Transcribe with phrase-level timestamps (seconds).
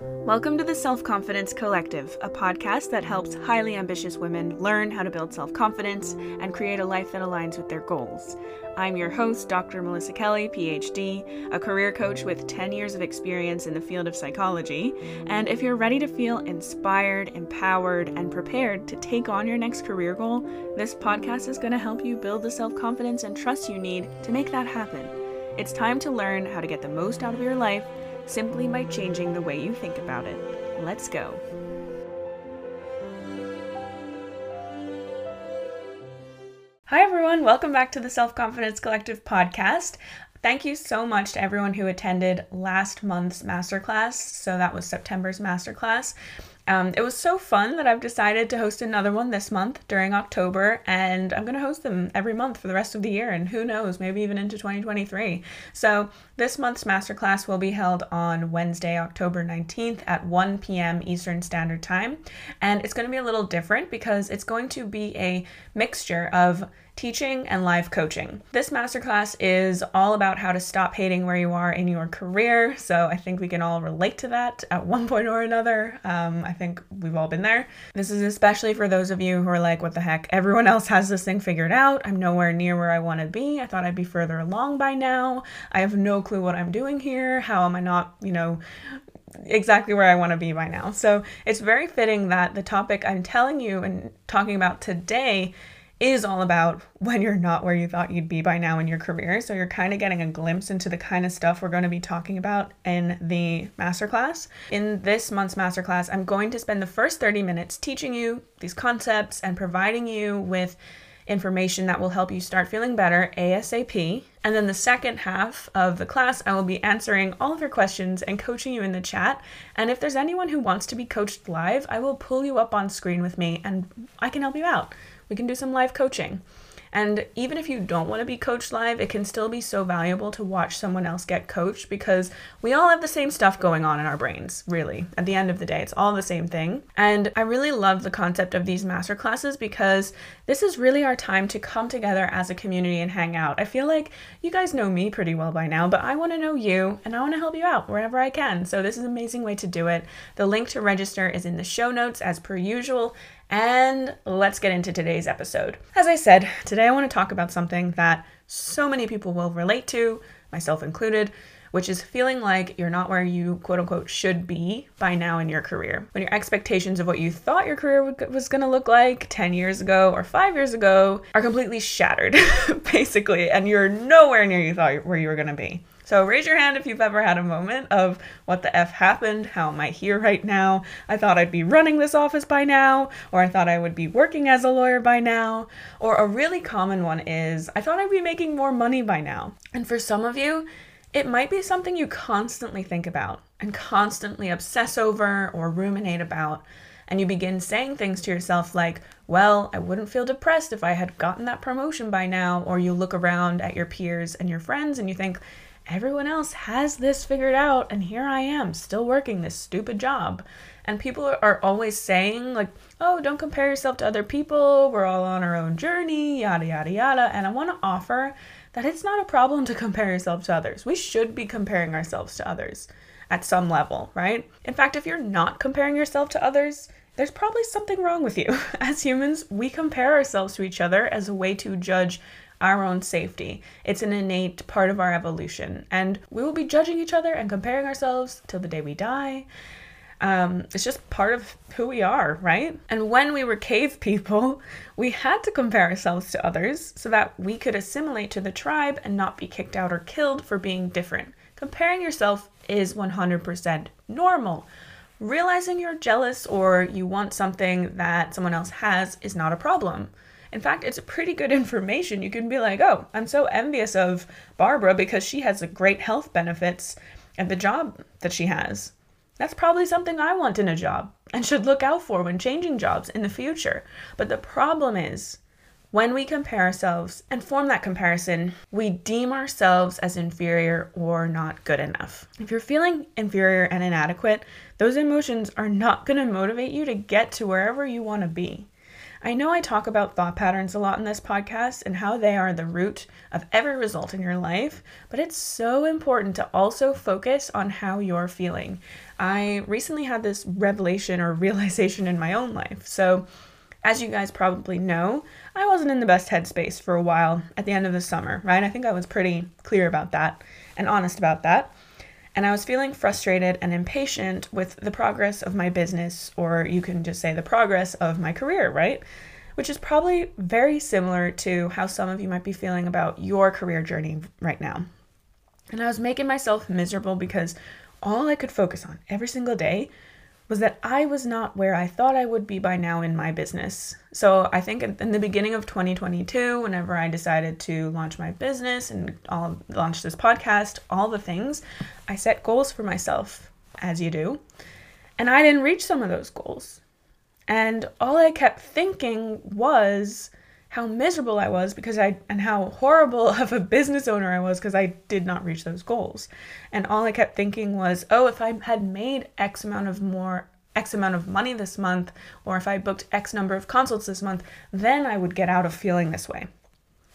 [0.00, 5.04] Welcome to the Self Confidence Collective, a podcast that helps highly ambitious women learn how
[5.04, 8.36] to build self confidence and create a life that aligns with their goals.
[8.76, 9.82] I'm your host, Dr.
[9.82, 14.16] Melissa Kelly, PhD, a career coach with 10 years of experience in the field of
[14.16, 14.92] psychology.
[15.28, 19.84] And if you're ready to feel inspired, empowered, and prepared to take on your next
[19.84, 20.40] career goal,
[20.76, 24.08] this podcast is going to help you build the self confidence and trust you need
[24.24, 25.08] to make that happen.
[25.56, 27.84] It's time to learn how to get the most out of your life
[28.26, 30.82] simply by changing the way you think about it.
[30.82, 31.38] Let's go.
[36.86, 37.44] Hi, everyone.
[37.44, 39.96] Welcome back to the Self Confidence Collective podcast.
[40.42, 44.12] Thank you so much to everyone who attended last month's masterclass.
[44.12, 46.14] So, that was September's masterclass.
[46.66, 50.14] Um, it was so fun that I've decided to host another one this month during
[50.14, 53.30] October, and I'm going to host them every month for the rest of the year,
[53.30, 55.42] and who knows, maybe even into 2023.
[55.74, 61.02] So, this month's masterclass will be held on Wednesday, October 19th at 1 p.m.
[61.04, 62.16] Eastern Standard Time,
[62.62, 66.30] and it's going to be a little different because it's going to be a mixture
[66.32, 68.40] of teaching, and live coaching.
[68.52, 72.76] This masterclass is all about how to stop hating where you are in your career.
[72.76, 75.98] So I think we can all relate to that at one point or another.
[76.04, 77.68] Um, I think we've all been there.
[77.94, 80.28] This is especially for those of you who are like, what the heck?
[80.30, 82.02] Everyone else has this thing figured out.
[82.04, 83.60] I'm nowhere near where I want to be.
[83.60, 85.42] I thought I'd be further along by now.
[85.72, 87.40] I have no clue what I'm doing here.
[87.40, 88.60] How am I not, you know,
[89.46, 90.92] exactly where I want to be by now.
[90.92, 95.54] So it's very fitting that the topic I'm telling you and talking about today
[96.00, 98.98] is all about when you're not where you thought you'd be by now in your
[98.98, 99.40] career.
[99.40, 101.88] So you're kind of getting a glimpse into the kind of stuff we're going to
[101.88, 104.48] be talking about in the masterclass.
[104.70, 108.74] In this month's masterclass, I'm going to spend the first 30 minutes teaching you these
[108.74, 110.76] concepts and providing you with
[111.26, 114.22] information that will help you start feeling better ASAP.
[114.42, 117.70] And then the second half of the class, I will be answering all of your
[117.70, 119.42] questions and coaching you in the chat.
[119.74, 122.74] And if there's anyone who wants to be coached live, I will pull you up
[122.74, 123.86] on screen with me and
[124.18, 124.94] I can help you out
[125.28, 126.40] we can do some live coaching.
[126.94, 129.82] And even if you don't want to be coached live, it can still be so
[129.82, 132.30] valuable to watch someone else get coached because
[132.62, 135.04] we all have the same stuff going on in our brains, really.
[135.18, 136.84] At the end of the day, it's all the same thing.
[136.96, 140.12] And I really love the concept of these master classes because
[140.46, 143.60] this is really our time to come together as a community and hang out.
[143.60, 146.38] I feel like you guys know me pretty well by now, but I want to
[146.38, 148.64] know you and I want to help you out wherever I can.
[148.64, 150.04] So this is an amazing way to do it.
[150.36, 153.16] The link to register is in the show notes as per usual.
[153.54, 155.76] And let's get into today's episode.
[155.94, 159.52] As I said, today I want to talk about something that so many people will
[159.52, 160.20] relate to,
[160.50, 161.30] myself included,
[161.70, 165.48] which is feeling like you're not where you quote unquote should be by now in
[165.48, 166.08] your career.
[166.10, 169.54] When your expectations of what you thought your career was going to look like 10
[169.54, 172.36] years ago or 5 years ago are completely shattered,
[172.92, 175.84] basically, and you're nowhere near you thought where you were going to be.
[176.04, 179.46] So raise your hand if you've ever had a moment of what the F happened,
[179.46, 180.82] how am I here right now?
[181.08, 184.06] I thought I'd be running this office by now, or I thought I would be
[184.06, 185.66] working as a lawyer by now.
[186.00, 189.54] Or a really common one is, I thought I'd be making more money by now.
[189.72, 190.66] And for some of you,
[191.14, 196.64] it might be something you constantly think about and constantly obsess over or ruminate about.
[197.08, 200.92] And you begin saying things to yourself like, well, I wouldn't feel depressed if I
[200.92, 202.62] had gotten that promotion by now.
[202.66, 205.38] Or you look around at your peers and your friends and you think,
[205.86, 210.42] everyone else has this figured out, and here I am still working this stupid job.
[210.84, 212.68] And people are always saying, like,
[213.00, 214.90] oh, don't compare yourself to other people.
[214.90, 217.30] We're all on our own journey, yada, yada, yada.
[217.32, 218.34] And I want to offer
[218.74, 220.84] that it's not a problem to compare yourself to others.
[220.84, 222.88] We should be comparing ourselves to others
[223.30, 224.48] at some level, right?
[224.64, 228.46] In fact, if you're not comparing yourself to others, there's probably something wrong with you.
[228.80, 232.20] As humans, we compare ourselves to each other as a way to judge
[232.64, 233.60] our own safety.
[233.84, 235.84] It's an innate part of our evolution.
[235.90, 239.44] And we will be judging each other and comparing ourselves till the day we die.
[240.22, 242.78] Um, it's just part of who we are, right?
[242.88, 244.62] And when we were cave people,
[244.96, 248.98] we had to compare ourselves to others so that we could assimilate to the tribe
[249.04, 251.34] and not be kicked out or killed for being different.
[251.56, 254.66] Comparing yourself is 100% normal.
[255.20, 260.08] Realizing you're jealous or you want something that someone else has is not a problem.
[260.54, 262.22] In fact, it's pretty good information.
[262.22, 264.24] You can be like, oh, I'm so envious of
[264.56, 266.94] Barbara because she has the great health benefits
[267.36, 268.92] and the job that she has.
[269.36, 272.78] That's probably something I want in a job and should look out for when changing
[272.78, 273.82] jobs in the future.
[274.16, 275.38] But the problem is,
[275.90, 281.64] when we compare ourselves and form that comparison, we deem ourselves as inferior or not
[281.64, 282.28] good enough.
[282.38, 284.44] If you're feeling inferior and inadequate,
[284.78, 288.28] those emotions are not going to motivate you to get to wherever you want to
[288.28, 288.68] be.
[289.26, 292.36] I know I talk about thought patterns a lot in this podcast and how they
[292.36, 296.92] are the root of every result in your life, but it's so important to also
[296.92, 298.80] focus on how you're feeling.
[299.18, 302.86] I recently had this revelation or realization in my own life.
[302.86, 303.26] So,
[303.82, 305.24] as you guys probably know,
[305.56, 308.42] I wasn't in the best headspace for a while at the end of the summer,
[308.44, 308.62] right?
[308.62, 310.44] I think I was pretty clear about that
[310.76, 311.74] and honest about that.
[312.36, 316.82] And I was feeling frustrated and impatient with the progress of my business, or you
[316.82, 319.00] can just say the progress of my career, right?
[319.54, 323.52] Which is probably very similar to how some of you might be feeling about your
[323.52, 324.84] career journey right now.
[325.70, 327.54] And I was making myself miserable because
[328.02, 329.90] all I could focus on every single day
[330.48, 333.32] was that I was not where I thought I would be by now in my
[333.32, 333.96] business.
[334.12, 338.90] So I think in the beginning of 2022, whenever I decided to launch my business
[338.90, 341.62] and I'll launch this podcast, all the things,
[342.08, 344.38] I set goals for myself, as you do.
[345.18, 346.80] And I didn't reach some of those goals.
[347.48, 350.30] And all I kept thinking was,
[350.74, 354.58] how miserable I was because I and how horrible of a business owner I was
[354.58, 356.28] because I did not reach those goals.
[356.72, 360.48] And all I kept thinking was, oh, if I had made X amount of more
[360.74, 362.10] X amount of money this month,
[362.44, 364.42] or if I booked X number of consults this month,
[364.72, 366.48] then I would get out of feeling this way.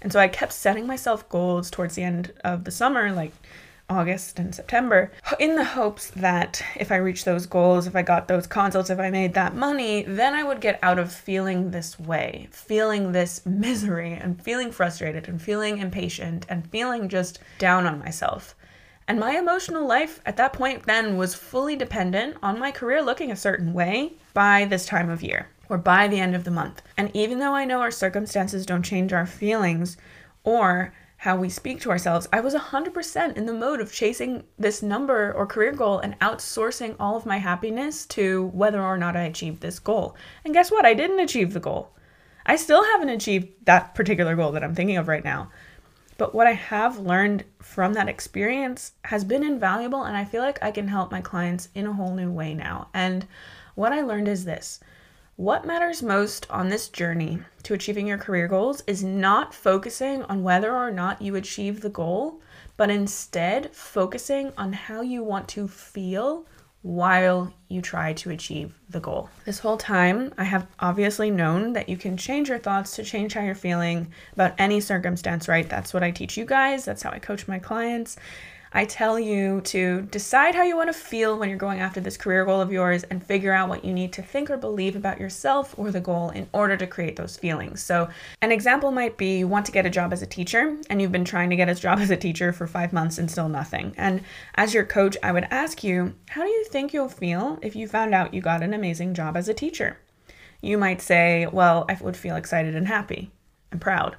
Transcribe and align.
And 0.01 0.13
so 0.13 0.21
I 0.21 0.29
kept 0.29 0.53
setting 0.53 0.87
myself 0.87 1.27
goals 1.27 1.69
towards 1.69 1.95
the 1.95 2.03
end 2.03 2.31
of 2.45 2.63
the 2.63 2.71
summer, 2.71 3.11
like 3.11 3.33
August 3.89 4.39
and 4.39 4.53
September 4.53 5.11
in 5.39 5.55
the 5.55 5.63
hopes 5.63 6.11
that 6.11 6.61
if 6.75 6.91
I 6.91 6.97
reached 6.97 7.25
those 7.25 7.45
goals, 7.45 7.87
if 7.87 7.95
I 7.95 8.01
got 8.01 8.27
those 8.27 8.47
consults, 8.47 8.89
if 8.89 8.99
I 8.99 9.09
made 9.09 9.33
that 9.33 9.55
money, 9.55 10.03
then 10.03 10.33
I 10.33 10.43
would 10.43 10.61
get 10.61 10.79
out 10.83 10.99
of 10.99 11.11
feeling 11.11 11.71
this 11.71 11.99
way, 11.99 12.47
feeling 12.51 13.11
this 13.11 13.45
misery 13.45 14.13
and 14.13 14.41
feeling 14.41 14.71
frustrated 14.71 15.27
and 15.27 15.41
feeling 15.41 15.79
impatient 15.79 16.45
and 16.49 16.69
feeling 16.69 17.09
just 17.09 17.39
down 17.57 17.85
on 17.85 17.99
myself. 17.99 18.55
And 19.07 19.19
my 19.19 19.37
emotional 19.37 19.87
life 19.87 20.21
at 20.23 20.37
that 20.37 20.53
point 20.53 20.83
then 20.83 21.17
was 21.17 21.33
fully 21.33 21.75
dependent 21.75 22.37
on 22.43 22.59
my 22.59 22.71
career 22.71 23.01
looking 23.01 23.31
a 23.31 23.35
certain 23.35 23.73
way 23.73 24.13
by 24.35 24.65
this 24.65 24.85
time 24.85 25.09
of 25.09 25.23
year 25.23 25.49
or 25.67 25.79
by 25.79 26.07
the 26.07 26.19
end 26.19 26.35
of 26.35 26.43
the 26.43 26.51
month. 26.51 26.83
And 26.95 27.09
even 27.15 27.39
though 27.39 27.55
I 27.55 27.65
know 27.65 27.81
our 27.81 27.89
circumstances 27.89 28.67
don't 28.67 28.83
change 28.83 29.11
our 29.11 29.25
feelings 29.25 29.97
or 30.43 30.93
how 31.19 31.35
we 31.35 31.49
speak 31.49 31.81
to 31.81 31.91
ourselves, 31.91 32.29
I 32.31 32.39
was 32.39 32.55
100% 32.55 33.35
in 33.35 33.45
the 33.45 33.53
mode 33.53 33.81
of 33.81 33.91
chasing 33.91 34.45
this 34.57 34.81
number 34.81 35.33
or 35.33 35.45
career 35.45 35.73
goal 35.73 35.99
and 35.99 36.17
outsourcing 36.19 36.95
all 36.97 37.17
of 37.17 37.25
my 37.25 37.37
happiness 37.37 38.05
to 38.07 38.45
whether 38.53 38.81
or 38.81 38.97
not 38.97 39.17
I 39.17 39.23
achieved 39.23 39.61
this 39.61 39.79
goal. 39.79 40.15
And 40.45 40.53
guess 40.53 40.71
what? 40.71 40.85
I 40.85 40.93
didn't 40.93 41.19
achieve 41.19 41.51
the 41.51 41.59
goal. 41.59 41.91
I 42.45 42.55
still 42.55 42.85
haven't 42.85 43.09
achieved 43.09 43.49
that 43.65 43.95
particular 43.95 44.33
goal 44.37 44.53
that 44.53 44.63
I'm 44.63 44.73
thinking 44.73 44.95
of 44.95 45.09
right 45.09 45.23
now. 45.23 45.51
But 46.17 46.33
what 46.33 46.47
I 46.47 46.53
have 46.53 46.99
learned 46.99 47.43
from 47.61 47.93
that 47.93 48.07
experience 48.07 48.93
has 49.03 49.25
been 49.25 49.43
invaluable, 49.43 50.03
and 50.03 50.15
I 50.15 50.23
feel 50.23 50.41
like 50.41 50.63
I 50.63 50.71
can 50.71 50.87
help 50.87 51.11
my 51.11 51.19
clients 51.19 51.67
in 51.75 51.85
a 51.85 51.93
whole 51.93 52.15
new 52.15 52.31
way 52.31 52.53
now. 52.53 52.87
And 52.93 53.27
what 53.75 53.91
I 53.91 54.01
learned 54.01 54.29
is 54.29 54.45
this 54.45 54.79
what 55.39 55.63
matters 55.63 56.03
most 56.03 56.45
on 56.49 56.67
this 56.67 56.89
journey 56.89 57.39
to 57.63 57.73
achieving 57.73 58.05
your 58.05 58.17
career 58.17 58.45
goals 58.45 58.83
is 58.87 59.05
not 59.05 59.53
focusing 59.53 60.21
on 60.23 60.43
whether 60.43 60.75
or 60.75 60.91
not 60.91 61.21
you 61.21 61.37
achieve 61.37 61.79
the 61.79 61.89
goal, 61.89 62.41
but 62.75 62.89
instead 62.89 63.73
focusing 63.73 64.51
on 64.57 64.73
how 64.73 64.99
you 64.99 65.23
want 65.23 65.47
to 65.47 65.65
feel 65.65 66.45
while 66.81 67.53
you 67.69 67.81
try 67.81 68.11
to 68.11 68.31
achieve 68.31 68.77
the 68.89 68.99
goal. 68.99 69.29
This 69.45 69.59
whole 69.59 69.77
time, 69.77 70.33
I 70.37 70.43
have 70.43 70.67
obviously 70.81 71.31
known 71.31 71.71
that 71.71 71.87
you 71.87 71.95
can 71.95 72.17
change 72.17 72.49
your 72.49 72.59
thoughts 72.59 72.97
to 72.97 73.05
change 73.05 73.33
how 73.33 73.41
you're 73.41 73.55
feeling 73.55 74.11
about 74.33 74.55
any 74.57 74.81
circumstance, 74.81 75.47
right? 75.47 75.69
That's 75.69 75.93
what 75.93 76.03
I 76.03 76.11
teach 76.11 76.35
you 76.35 76.43
guys, 76.43 76.83
that's 76.83 77.03
how 77.03 77.11
I 77.11 77.19
coach 77.19 77.47
my 77.47 77.59
clients. 77.59 78.17
I 78.71 78.85
tell 78.85 79.19
you 79.19 79.61
to 79.61 80.03
decide 80.03 80.53
how 80.53 80.63
you 80.63 80.75
want 80.75 80.89
to 80.89 80.93
feel 80.93 81.37
when 81.37 81.49
you're 81.49 81.57
going 81.57 81.79
after 81.79 81.99
this 81.99 82.17
career 82.17 82.45
goal 82.45 82.61
of 82.61 82.71
yours 82.71 83.03
and 83.03 83.23
figure 83.23 83.51
out 83.51 83.67
what 83.67 83.83
you 83.83 83.91
need 83.93 84.13
to 84.13 84.21
think 84.21 84.51
or 84.51 84.57
believe 84.57 84.95
about 84.95 85.19
yourself 85.19 85.73
or 85.77 85.89
the 85.89 85.99
goal 85.99 86.29
in 86.29 86.47
order 86.53 86.77
to 86.77 86.85
create 86.85 87.15
those 87.15 87.35
feelings. 87.35 87.81
So, 87.81 88.09
an 88.41 88.51
example 88.51 88.91
might 88.91 89.17
be 89.17 89.39
you 89.39 89.47
want 89.47 89.65
to 89.65 89.71
get 89.71 89.87
a 89.87 89.89
job 89.89 90.13
as 90.13 90.21
a 90.21 90.27
teacher 90.27 90.77
and 90.89 91.01
you've 91.01 91.11
been 91.11 91.25
trying 91.25 91.49
to 91.49 91.55
get 91.55 91.67
a 91.67 91.75
job 91.75 91.99
as 91.99 92.11
a 92.11 92.17
teacher 92.17 92.53
for 92.53 92.67
five 92.67 92.93
months 92.93 93.17
and 93.17 93.29
still 93.29 93.49
nothing. 93.49 93.93
And 93.97 94.21
as 94.55 94.73
your 94.73 94.85
coach, 94.85 95.17
I 95.23 95.31
would 95.31 95.47
ask 95.49 95.83
you, 95.83 96.13
how 96.29 96.43
do 96.43 96.49
you 96.49 96.65
think 96.65 96.93
you'll 96.93 97.09
feel 97.09 97.57
if 97.63 97.75
you 97.75 97.87
found 97.87 98.13
out 98.13 98.33
you 98.33 98.41
got 98.41 98.61
an 98.61 98.73
amazing 98.75 99.15
job 99.15 99.35
as 99.35 99.49
a 99.49 99.53
teacher? 99.53 99.97
You 100.61 100.77
might 100.77 101.01
say, 101.01 101.47
well, 101.47 101.85
I 101.89 101.97
would 102.01 102.17
feel 102.17 102.35
excited 102.35 102.75
and 102.75 102.87
happy 102.87 103.31
and 103.71 103.81
proud. 103.81 104.15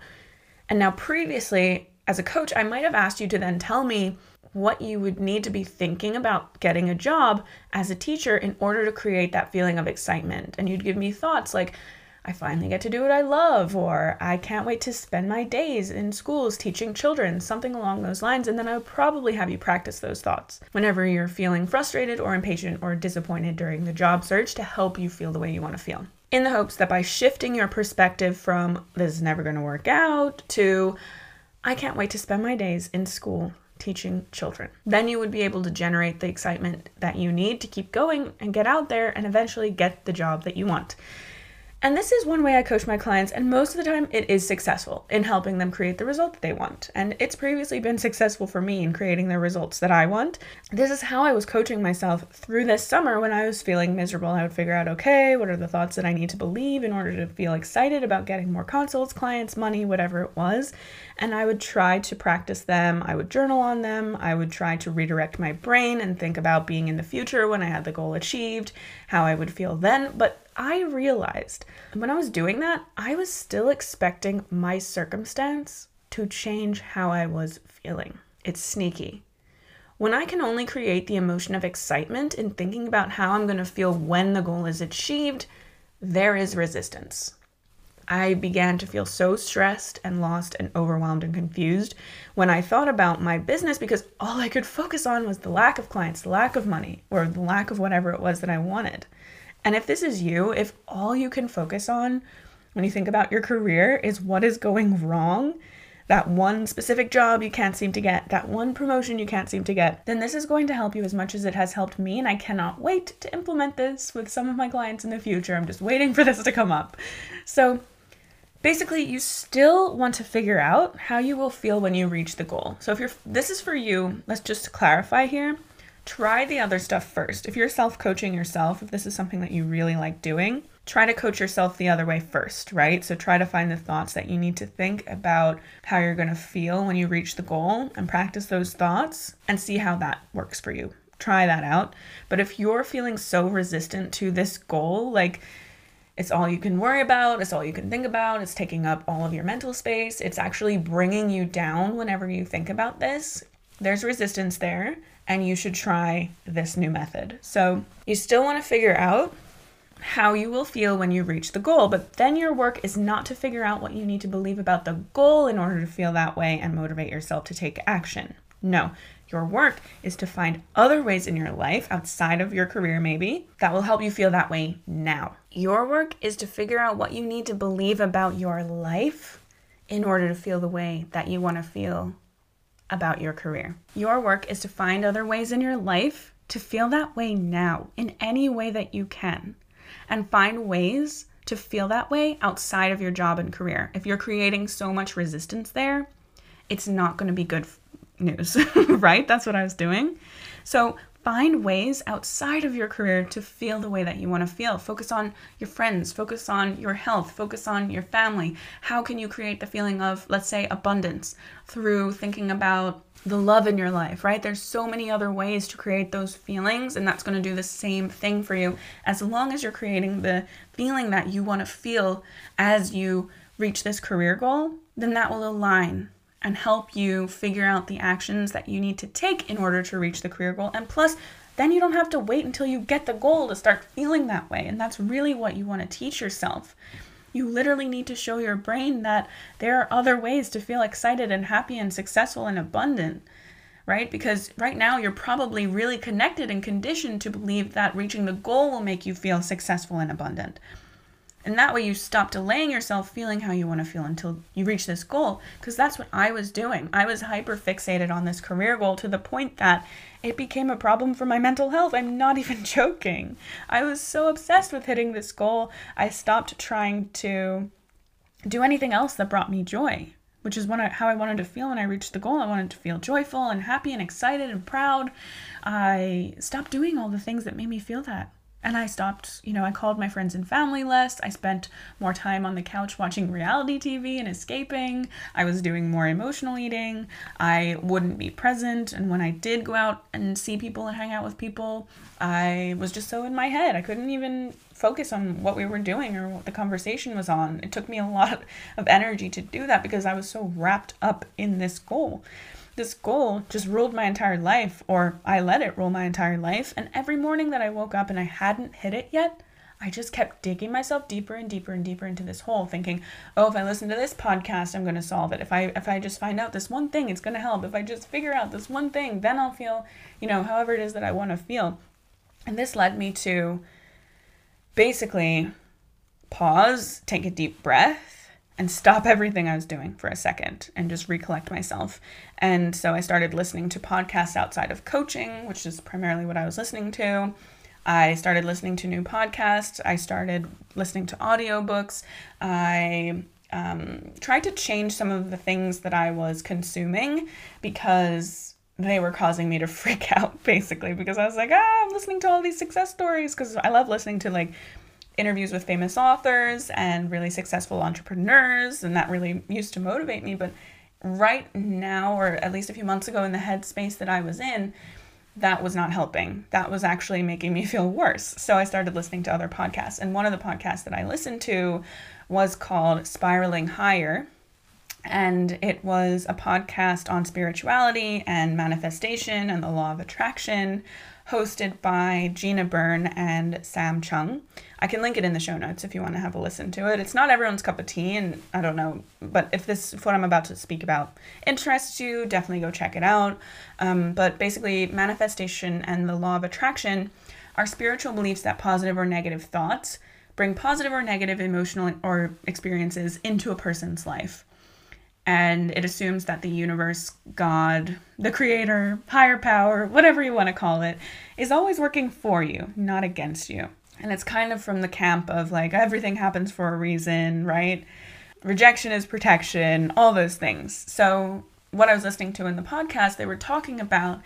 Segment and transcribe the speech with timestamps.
[0.68, 4.16] And now, previously, as a coach, I might have asked you to then tell me
[4.52, 8.56] what you would need to be thinking about getting a job as a teacher in
[8.58, 10.56] order to create that feeling of excitement.
[10.58, 11.74] And you'd give me thoughts like,
[12.24, 15.42] I finally get to do what I love, or I can't wait to spend my
[15.42, 18.46] days in schools teaching children, something along those lines.
[18.46, 22.34] And then I would probably have you practice those thoughts whenever you're feeling frustrated or
[22.34, 25.76] impatient or disappointed during the job search to help you feel the way you want
[25.76, 26.06] to feel.
[26.30, 29.88] In the hopes that by shifting your perspective from this is never going to work
[29.88, 30.96] out to
[31.64, 34.70] I can't wait to spend my days in school teaching children.
[34.86, 38.32] Then you would be able to generate the excitement that you need to keep going
[38.38, 40.94] and get out there and eventually get the job that you want.
[41.82, 44.28] And this is one way I coach my clients, and most of the time it
[44.28, 46.90] is successful in helping them create the result that they want.
[46.94, 50.38] And it's previously been successful for me in creating the results that I want.
[50.70, 54.28] This is how I was coaching myself through this summer when I was feeling miserable.
[54.28, 56.92] I would figure out, okay, what are the thoughts that I need to believe in
[56.92, 60.74] order to feel excited about getting more consults, clients, money, whatever it was.
[61.16, 63.02] And I would try to practice them.
[63.06, 64.18] I would journal on them.
[64.20, 67.62] I would try to redirect my brain and think about being in the future when
[67.62, 68.72] I had the goal achieved,
[69.06, 70.12] how I would feel then.
[70.14, 71.64] But I realized
[71.94, 77.24] when I was doing that, I was still expecting my circumstance to change how I
[77.24, 78.18] was feeling.
[78.44, 79.22] It's sneaky.
[79.96, 83.56] When I can only create the emotion of excitement in thinking about how I'm going
[83.56, 85.46] to feel when the goal is achieved,
[85.98, 87.36] there is resistance.
[88.06, 91.94] I began to feel so stressed and lost and overwhelmed and confused
[92.34, 95.78] when I thought about my business because all I could focus on was the lack
[95.78, 98.58] of clients, the lack of money, or the lack of whatever it was that I
[98.58, 99.06] wanted.
[99.64, 102.22] And if this is you, if all you can focus on
[102.72, 105.54] when you think about your career is what is going wrong,
[106.06, 109.62] that one specific job you can't seem to get, that one promotion you can't seem
[109.64, 111.98] to get, then this is going to help you as much as it has helped
[111.98, 112.18] me.
[112.18, 115.54] And I cannot wait to implement this with some of my clients in the future.
[115.54, 116.96] I'm just waiting for this to come up.
[117.44, 117.80] So,
[118.62, 122.44] basically you still want to figure out how you will feel when you reach the
[122.44, 122.76] goal.
[122.80, 125.56] So if you're this is for you, let's just clarify here.
[126.10, 127.46] Try the other stuff first.
[127.46, 131.14] If you're self-coaching yourself, if this is something that you really like doing, try to
[131.14, 133.04] coach yourself the other way first, right?
[133.04, 136.28] So try to find the thoughts that you need to think about how you're going
[136.28, 140.18] to feel when you reach the goal and practice those thoughts and see how that
[140.34, 140.92] works for you.
[141.20, 141.94] Try that out.
[142.28, 145.38] But if you're feeling so resistant to this goal, like
[146.16, 149.04] it's all you can worry about, it's all you can think about, it's taking up
[149.06, 153.44] all of your mental space, it's actually bringing you down whenever you think about this.
[153.80, 154.96] There's resistance there,
[155.30, 157.38] and you should try this new method.
[157.40, 159.32] So, you still want to figure out
[160.00, 161.86] how you will feel when you reach the goal.
[161.86, 164.84] But then your work is not to figure out what you need to believe about
[164.84, 168.34] the goal in order to feel that way and motivate yourself to take action.
[168.60, 168.90] No,
[169.28, 173.46] your work is to find other ways in your life outside of your career, maybe,
[173.60, 175.36] that will help you feel that way now.
[175.52, 179.40] Your work is to figure out what you need to believe about your life
[179.88, 182.14] in order to feel the way that you want to feel
[182.90, 183.76] about your career.
[183.94, 187.88] Your work is to find other ways in your life to feel that way now
[187.96, 189.54] in any way that you can
[190.08, 193.90] and find ways to feel that way outside of your job and career.
[193.94, 196.08] If you're creating so much resistance there,
[196.68, 197.66] it's not going to be good
[198.18, 198.56] news,
[198.88, 199.26] right?
[199.26, 200.18] That's what I was doing.
[200.64, 204.54] So find ways outside of your career to feel the way that you want to
[204.54, 204.78] feel.
[204.78, 208.56] Focus on your friends, focus on your health, focus on your family.
[208.80, 211.36] How can you create the feeling of, let's say, abundance
[211.66, 214.42] through thinking about the love in your life, right?
[214.42, 217.62] There's so many other ways to create those feelings, and that's going to do the
[217.62, 221.66] same thing for you as long as you're creating the feeling that you want to
[221.66, 222.24] feel
[222.56, 226.08] as you reach this career goal, then that will align
[226.42, 229.98] and help you figure out the actions that you need to take in order to
[229.98, 230.70] reach the career goal.
[230.72, 231.16] And plus,
[231.56, 234.48] then you don't have to wait until you get the goal to start feeling that
[234.48, 234.66] way.
[234.66, 236.74] And that's really what you want to teach yourself.
[237.32, 239.28] You literally need to show your brain that
[239.58, 243.22] there are other ways to feel excited and happy and successful and abundant,
[243.86, 244.10] right?
[244.10, 248.70] Because right now you're probably really connected and conditioned to believe that reaching the goal
[248.70, 250.58] will make you feel successful and abundant.
[251.44, 254.64] And that way you stop delaying yourself feeling how you want to feel until you
[254.66, 255.40] reach this goal.
[255.58, 256.90] Because that's what I was doing.
[256.92, 259.86] I was hyper fixated on this career goal to the point that
[260.22, 261.94] it became a problem for my mental health.
[261.94, 263.36] I'm not even joking.
[263.70, 267.70] I was so obsessed with hitting this goal, I stopped trying to
[268.46, 270.10] do anything else that brought me joy,
[270.42, 272.38] which is I, how I wanted to feel when I reached the goal.
[272.38, 275.10] I wanted to feel joyful and happy and excited and proud.
[275.62, 278.30] I stopped doing all the things that made me feel that
[278.62, 281.18] and I stopped, you know, I called my friends and family less.
[281.22, 285.08] I spent more time on the couch watching reality TV and escaping.
[285.34, 287.06] I was doing more emotional eating.
[287.38, 288.92] I wouldn't be present.
[288.92, 291.88] And when I did go out and see people and hang out with people,
[292.20, 293.76] I was just so in my head.
[293.76, 297.60] I couldn't even focus on what we were doing or what the conversation was on.
[297.62, 298.42] It took me a lot
[298.76, 302.22] of energy to do that because I was so wrapped up in this goal
[302.80, 306.72] this goal just ruled my entire life, or I let it rule my entire life.
[306.78, 309.42] And every morning that I woke up and I hadn't hit it yet,
[309.82, 313.02] I just kept digging myself deeper and deeper and deeper into this hole, thinking,
[313.36, 315.42] "Oh, if I listen to this podcast, I'm going to solve it.
[315.42, 317.64] If I if I just find out this one thing, it's going to help.
[317.64, 319.84] If I just figure out this one thing, then I'll feel,
[320.18, 321.78] you know, however it is that I want to feel."
[322.46, 323.60] And this led me to
[324.74, 325.50] basically
[326.30, 328.19] pause, take a deep breath,
[328.60, 331.98] and stop everything I was doing for a second and just recollect myself.
[332.36, 336.44] And so I started listening to podcasts outside of coaching, which is primarily what I
[336.44, 337.32] was listening to.
[337.86, 339.80] I started listening to new podcasts.
[339.82, 342.02] I started listening to audiobooks.
[342.42, 347.28] I um, tried to change some of the things that I was consuming
[347.62, 351.92] because they were causing me to freak out basically because I was like, ah, I'm
[351.92, 354.52] listening to all these success stories because I love listening to like
[355.16, 360.34] interviews with famous authors and really successful entrepreneurs, and that really used to motivate me.
[360.34, 360.52] But
[361.02, 364.40] right now, or at least a few months ago, in the headspace that I was
[364.40, 364.72] in,
[365.36, 366.44] that was not helping.
[366.50, 368.34] That was actually making me feel worse.
[368.38, 369.98] So I started listening to other podcasts.
[369.98, 371.82] And one of the podcasts that I listened to
[372.28, 374.26] was called Spiraling Higher.
[375.04, 380.84] And it was a podcast on spirituality and manifestation and the law of attraction
[381.30, 384.42] hosted by Gina Byrne and Sam Chung.
[384.80, 386.72] I can link it in the show notes if you want to have a listen
[386.72, 386.98] to it.
[386.98, 390.24] It's not everyone's cup of tea, and I don't know, but if this what I'm
[390.24, 393.38] about to speak about interests you, definitely go check it out.
[393.78, 397.10] Um, but basically, manifestation and the law of attraction
[397.56, 399.98] are spiritual beliefs that positive or negative thoughts
[400.34, 404.44] bring positive or negative emotional or experiences into a person's life.
[405.30, 410.52] And it assumes that the universe, God, the creator, higher power, whatever you want to
[410.52, 410.98] call it,
[411.36, 413.68] is always working for you, not against you.
[414.00, 417.86] And it's kind of from the camp of like everything happens for a reason, right?
[418.42, 420.84] Rejection is protection, all those things.
[420.92, 424.20] So, what I was listening to in the podcast, they were talking about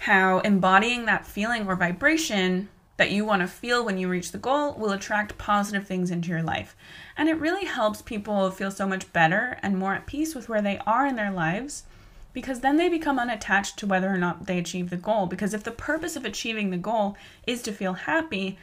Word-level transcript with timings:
how 0.00 0.40
embodying 0.40 1.04
that 1.04 1.24
feeling 1.24 1.68
or 1.68 1.76
vibration 1.76 2.68
that 3.00 3.10
you 3.10 3.24
want 3.24 3.40
to 3.40 3.48
feel 3.48 3.82
when 3.82 3.96
you 3.96 4.06
reach 4.10 4.30
the 4.30 4.36
goal 4.36 4.74
will 4.74 4.92
attract 4.92 5.38
positive 5.38 5.86
things 5.86 6.10
into 6.10 6.28
your 6.28 6.42
life. 6.42 6.76
And 7.16 7.30
it 7.30 7.40
really 7.40 7.64
helps 7.64 8.02
people 8.02 8.50
feel 8.50 8.70
so 8.70 8.86
much 8.86 9.10
better 9.14 9.58
and 9.62 9.78
more 9.78 9.94
at 9.94 10.04
peace 10.04 10.34
with 10.34 10.50
where 10.50 10.60
they 10.60 10.76
are 10.86 11.06
in 11.06 11.16
their 11.16 11.30
lives 11.30 11.84
because 12.34 12.60
then 12.60 12.76
they 12.76 12.90
become 12.90 13.18
unattached 13.18 13.78
to 13.78 13.86
whether 13.86 14.12
or 14.12 14.18
not 14.18 14.44
they 14.44 14.58
achieve 14.58 14.90
the 14.90 14.98
goal. 14.98 15.24
Because 15.24 15.54
if 15.54 15.64
the 15.64 15.70
purpose 15.70 16.14
of 16.14 16.26
achieving 16.26 16.68
the 16.68 16.76
goal 16.76 17.16
is 17.46 17.62
to 17.62 17.72
feel 17.72 17.94
happy, 17.94 18.58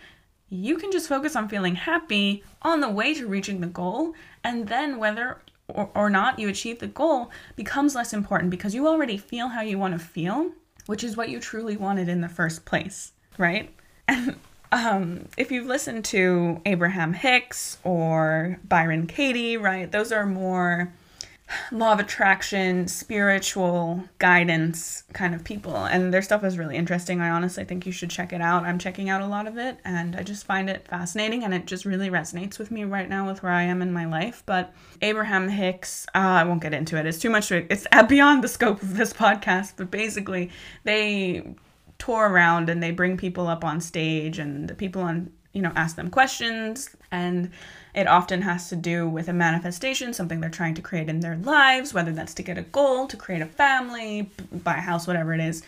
you 0.50 0.78
can 0.78 0.92
just 0.92 1.10
focus 1.10 1.36
on 1.36 1.50
feeling 1.50 1.74
happy 1.74 2.44
on 2.62 2.80
the 2.80 2.92
way 2.92 3.16
to 3.16 3.26
reaching 3.26 3.60
the 3.60 3.66
goal. 3.66 4.14
And 4.44 4.68
then 4.68 5.00
whether 5.00 5.42
or, 5.68 5.90
or 5.96 6.12
not 6.12 6.38
you 6.38 6.48
achieve 6.48 6.78
the 6.78 6.86
goal 6.86 7.32
becomes 7.56 7.96
less 7.96 8.14
important 8.14 8.52
because 8.52 8.76
you 8.76 8.88
already 8.88 9.18
feel 9.18 9.48
how 9.48 9.62
you 9.62 9.80
want 9.80 9.96
to 9.96 10.00
feel, 10.00 10.52
which 10.86 11.04
is 11.04 11.18
what 11.18 11.30
you 11.30 11.40
truly 11.40 11.76
wanted 11.76 12.08
in 12.08 12.22
the 12.22 12.30
first 12.30 12.66
place, 12.66 13.14
right? 13.40 13.74
Um, 14.72 15.30
if 15.38 15.50
you've 15.52 15.66
listened 15.66 16.04
to 16.06 16.62
Abraham 16.66 17.14
Hicks 17.14 17.78
or 17.84 18.60
Byron 18.68 19.08
Katie, 19.08 19.56
right, 19.56 19.90
those 19.90 20.12
are 20.12 20.26
more 20.26 20.92
law 21.72 21.94
of 21.94 22.00
attraction, 22.00 22.88
spiritual 22.88 24.04
guidance 24.20 25.04
kind 25.14 25.34
of 25.34 25.44
people. 25.44 25.76
And 25.76 26.14
their 26.14 26.22
stuff 26.22 26.44
is 26.44 26.58
really 26.58 26.76
interesting. 26.76 27.22
I 27.22 27.30
honestly 27.30 27.64
think 27.64 27.86
you 27.86 27.92
should 27.92 28.10
check 28.10 28.34
it 28.34 28.42
out. 28.42 28.64
I'm 28.64 28.78
checking 28.78 29.10
out 29.10 29.22
a 29.22 29.28
lot 29.28 29.48
of 29.48 29.58
it 29.58 29.78
and 29.86 30.16
I 30.16 30.24
just 30.24 30.46
find 30.46 30.70
it 30.70 30.88
fascinating 30.88 31.46
and 31.46 31.54
it 31.54 31.66
just 31.66 31.86
really 31.86 32.10
resonates 32.10 32.60
with 32.60 32.70
me 32.70 32.84
right 32.84 33.08
now 33.08 33.26
with 33.26 33.44
where 33.44 33.54
I 33.54 33.64
am 33.64 33.82
in 33.82 33.94
my 33.94 34.06
life. 34.06 34.44
But 34.46 34.74
Abraham 35.02 35.48
Hicks, 35.48 36.06
uh, 36.14 36.18
I 36.20 36.44
won't 36.44 36.62
get 36.62 36.74
into 36.74 36.98
it. 36.98 37.06
It's 37.06 37.20
too 37.20 37.30
much. 37.30 37.50
It's 37.52 37.88
beyond 38.10 38.44
the 38.44 38.50
scope 38.50 38.82
of 38.82 38.98
this 38.98 39.14
podcast. 39.24 39.74
But 39.78 39.90
basically, 39.90 40.52
they 40.84 41.56
tour 42.00 42.30
around 42.30 42.70
and 42.70 42.82
they 42.82 42.92
bring 42.92 43.18
people 43.18 43.48
up 43.48 43.64
on 43.64 43.82
stage 43.82 44.40
and 44.40 44.68
the 44.68 44.76
people 44.76 45.02
on 45.02 45.32
you 45.54 45.62
know 45.62 45.72
ask 45.76 45.96
them 45.96 46.10
questions. 46.10 46.96
And 47.12 47.52
it 47.96 48.08
often 48.08 48.42
has 48.44 48.70
to 48.70 48.76
do 48.76 49.10
with 49.10 49.28
a 49.28 49.34
manifestation 49.34 50.14
something 50.14 50.40
they're 50.40 50.50
trying 50.50 50.76
to 50.76 50.82
create 50.82 51.10
in 51.10 51.22
their 51.22 51.38
lives 51.38 51.94
whether 51.94 52.12
that's 52.12 52.34
to 52.36 52.44
get 52.44 52.58
a 52.58 52.62
goal 52.62 53.08
to 53.08 53.18
create 53.18 53.42
a 53.42 53.46
family 53.46 54.30
buy 54.52 54.76
a 54.76 54.82
house 54.82 55.08
whatever 55.08 55.34
it 55.34 55.40
is. 55.40 55.64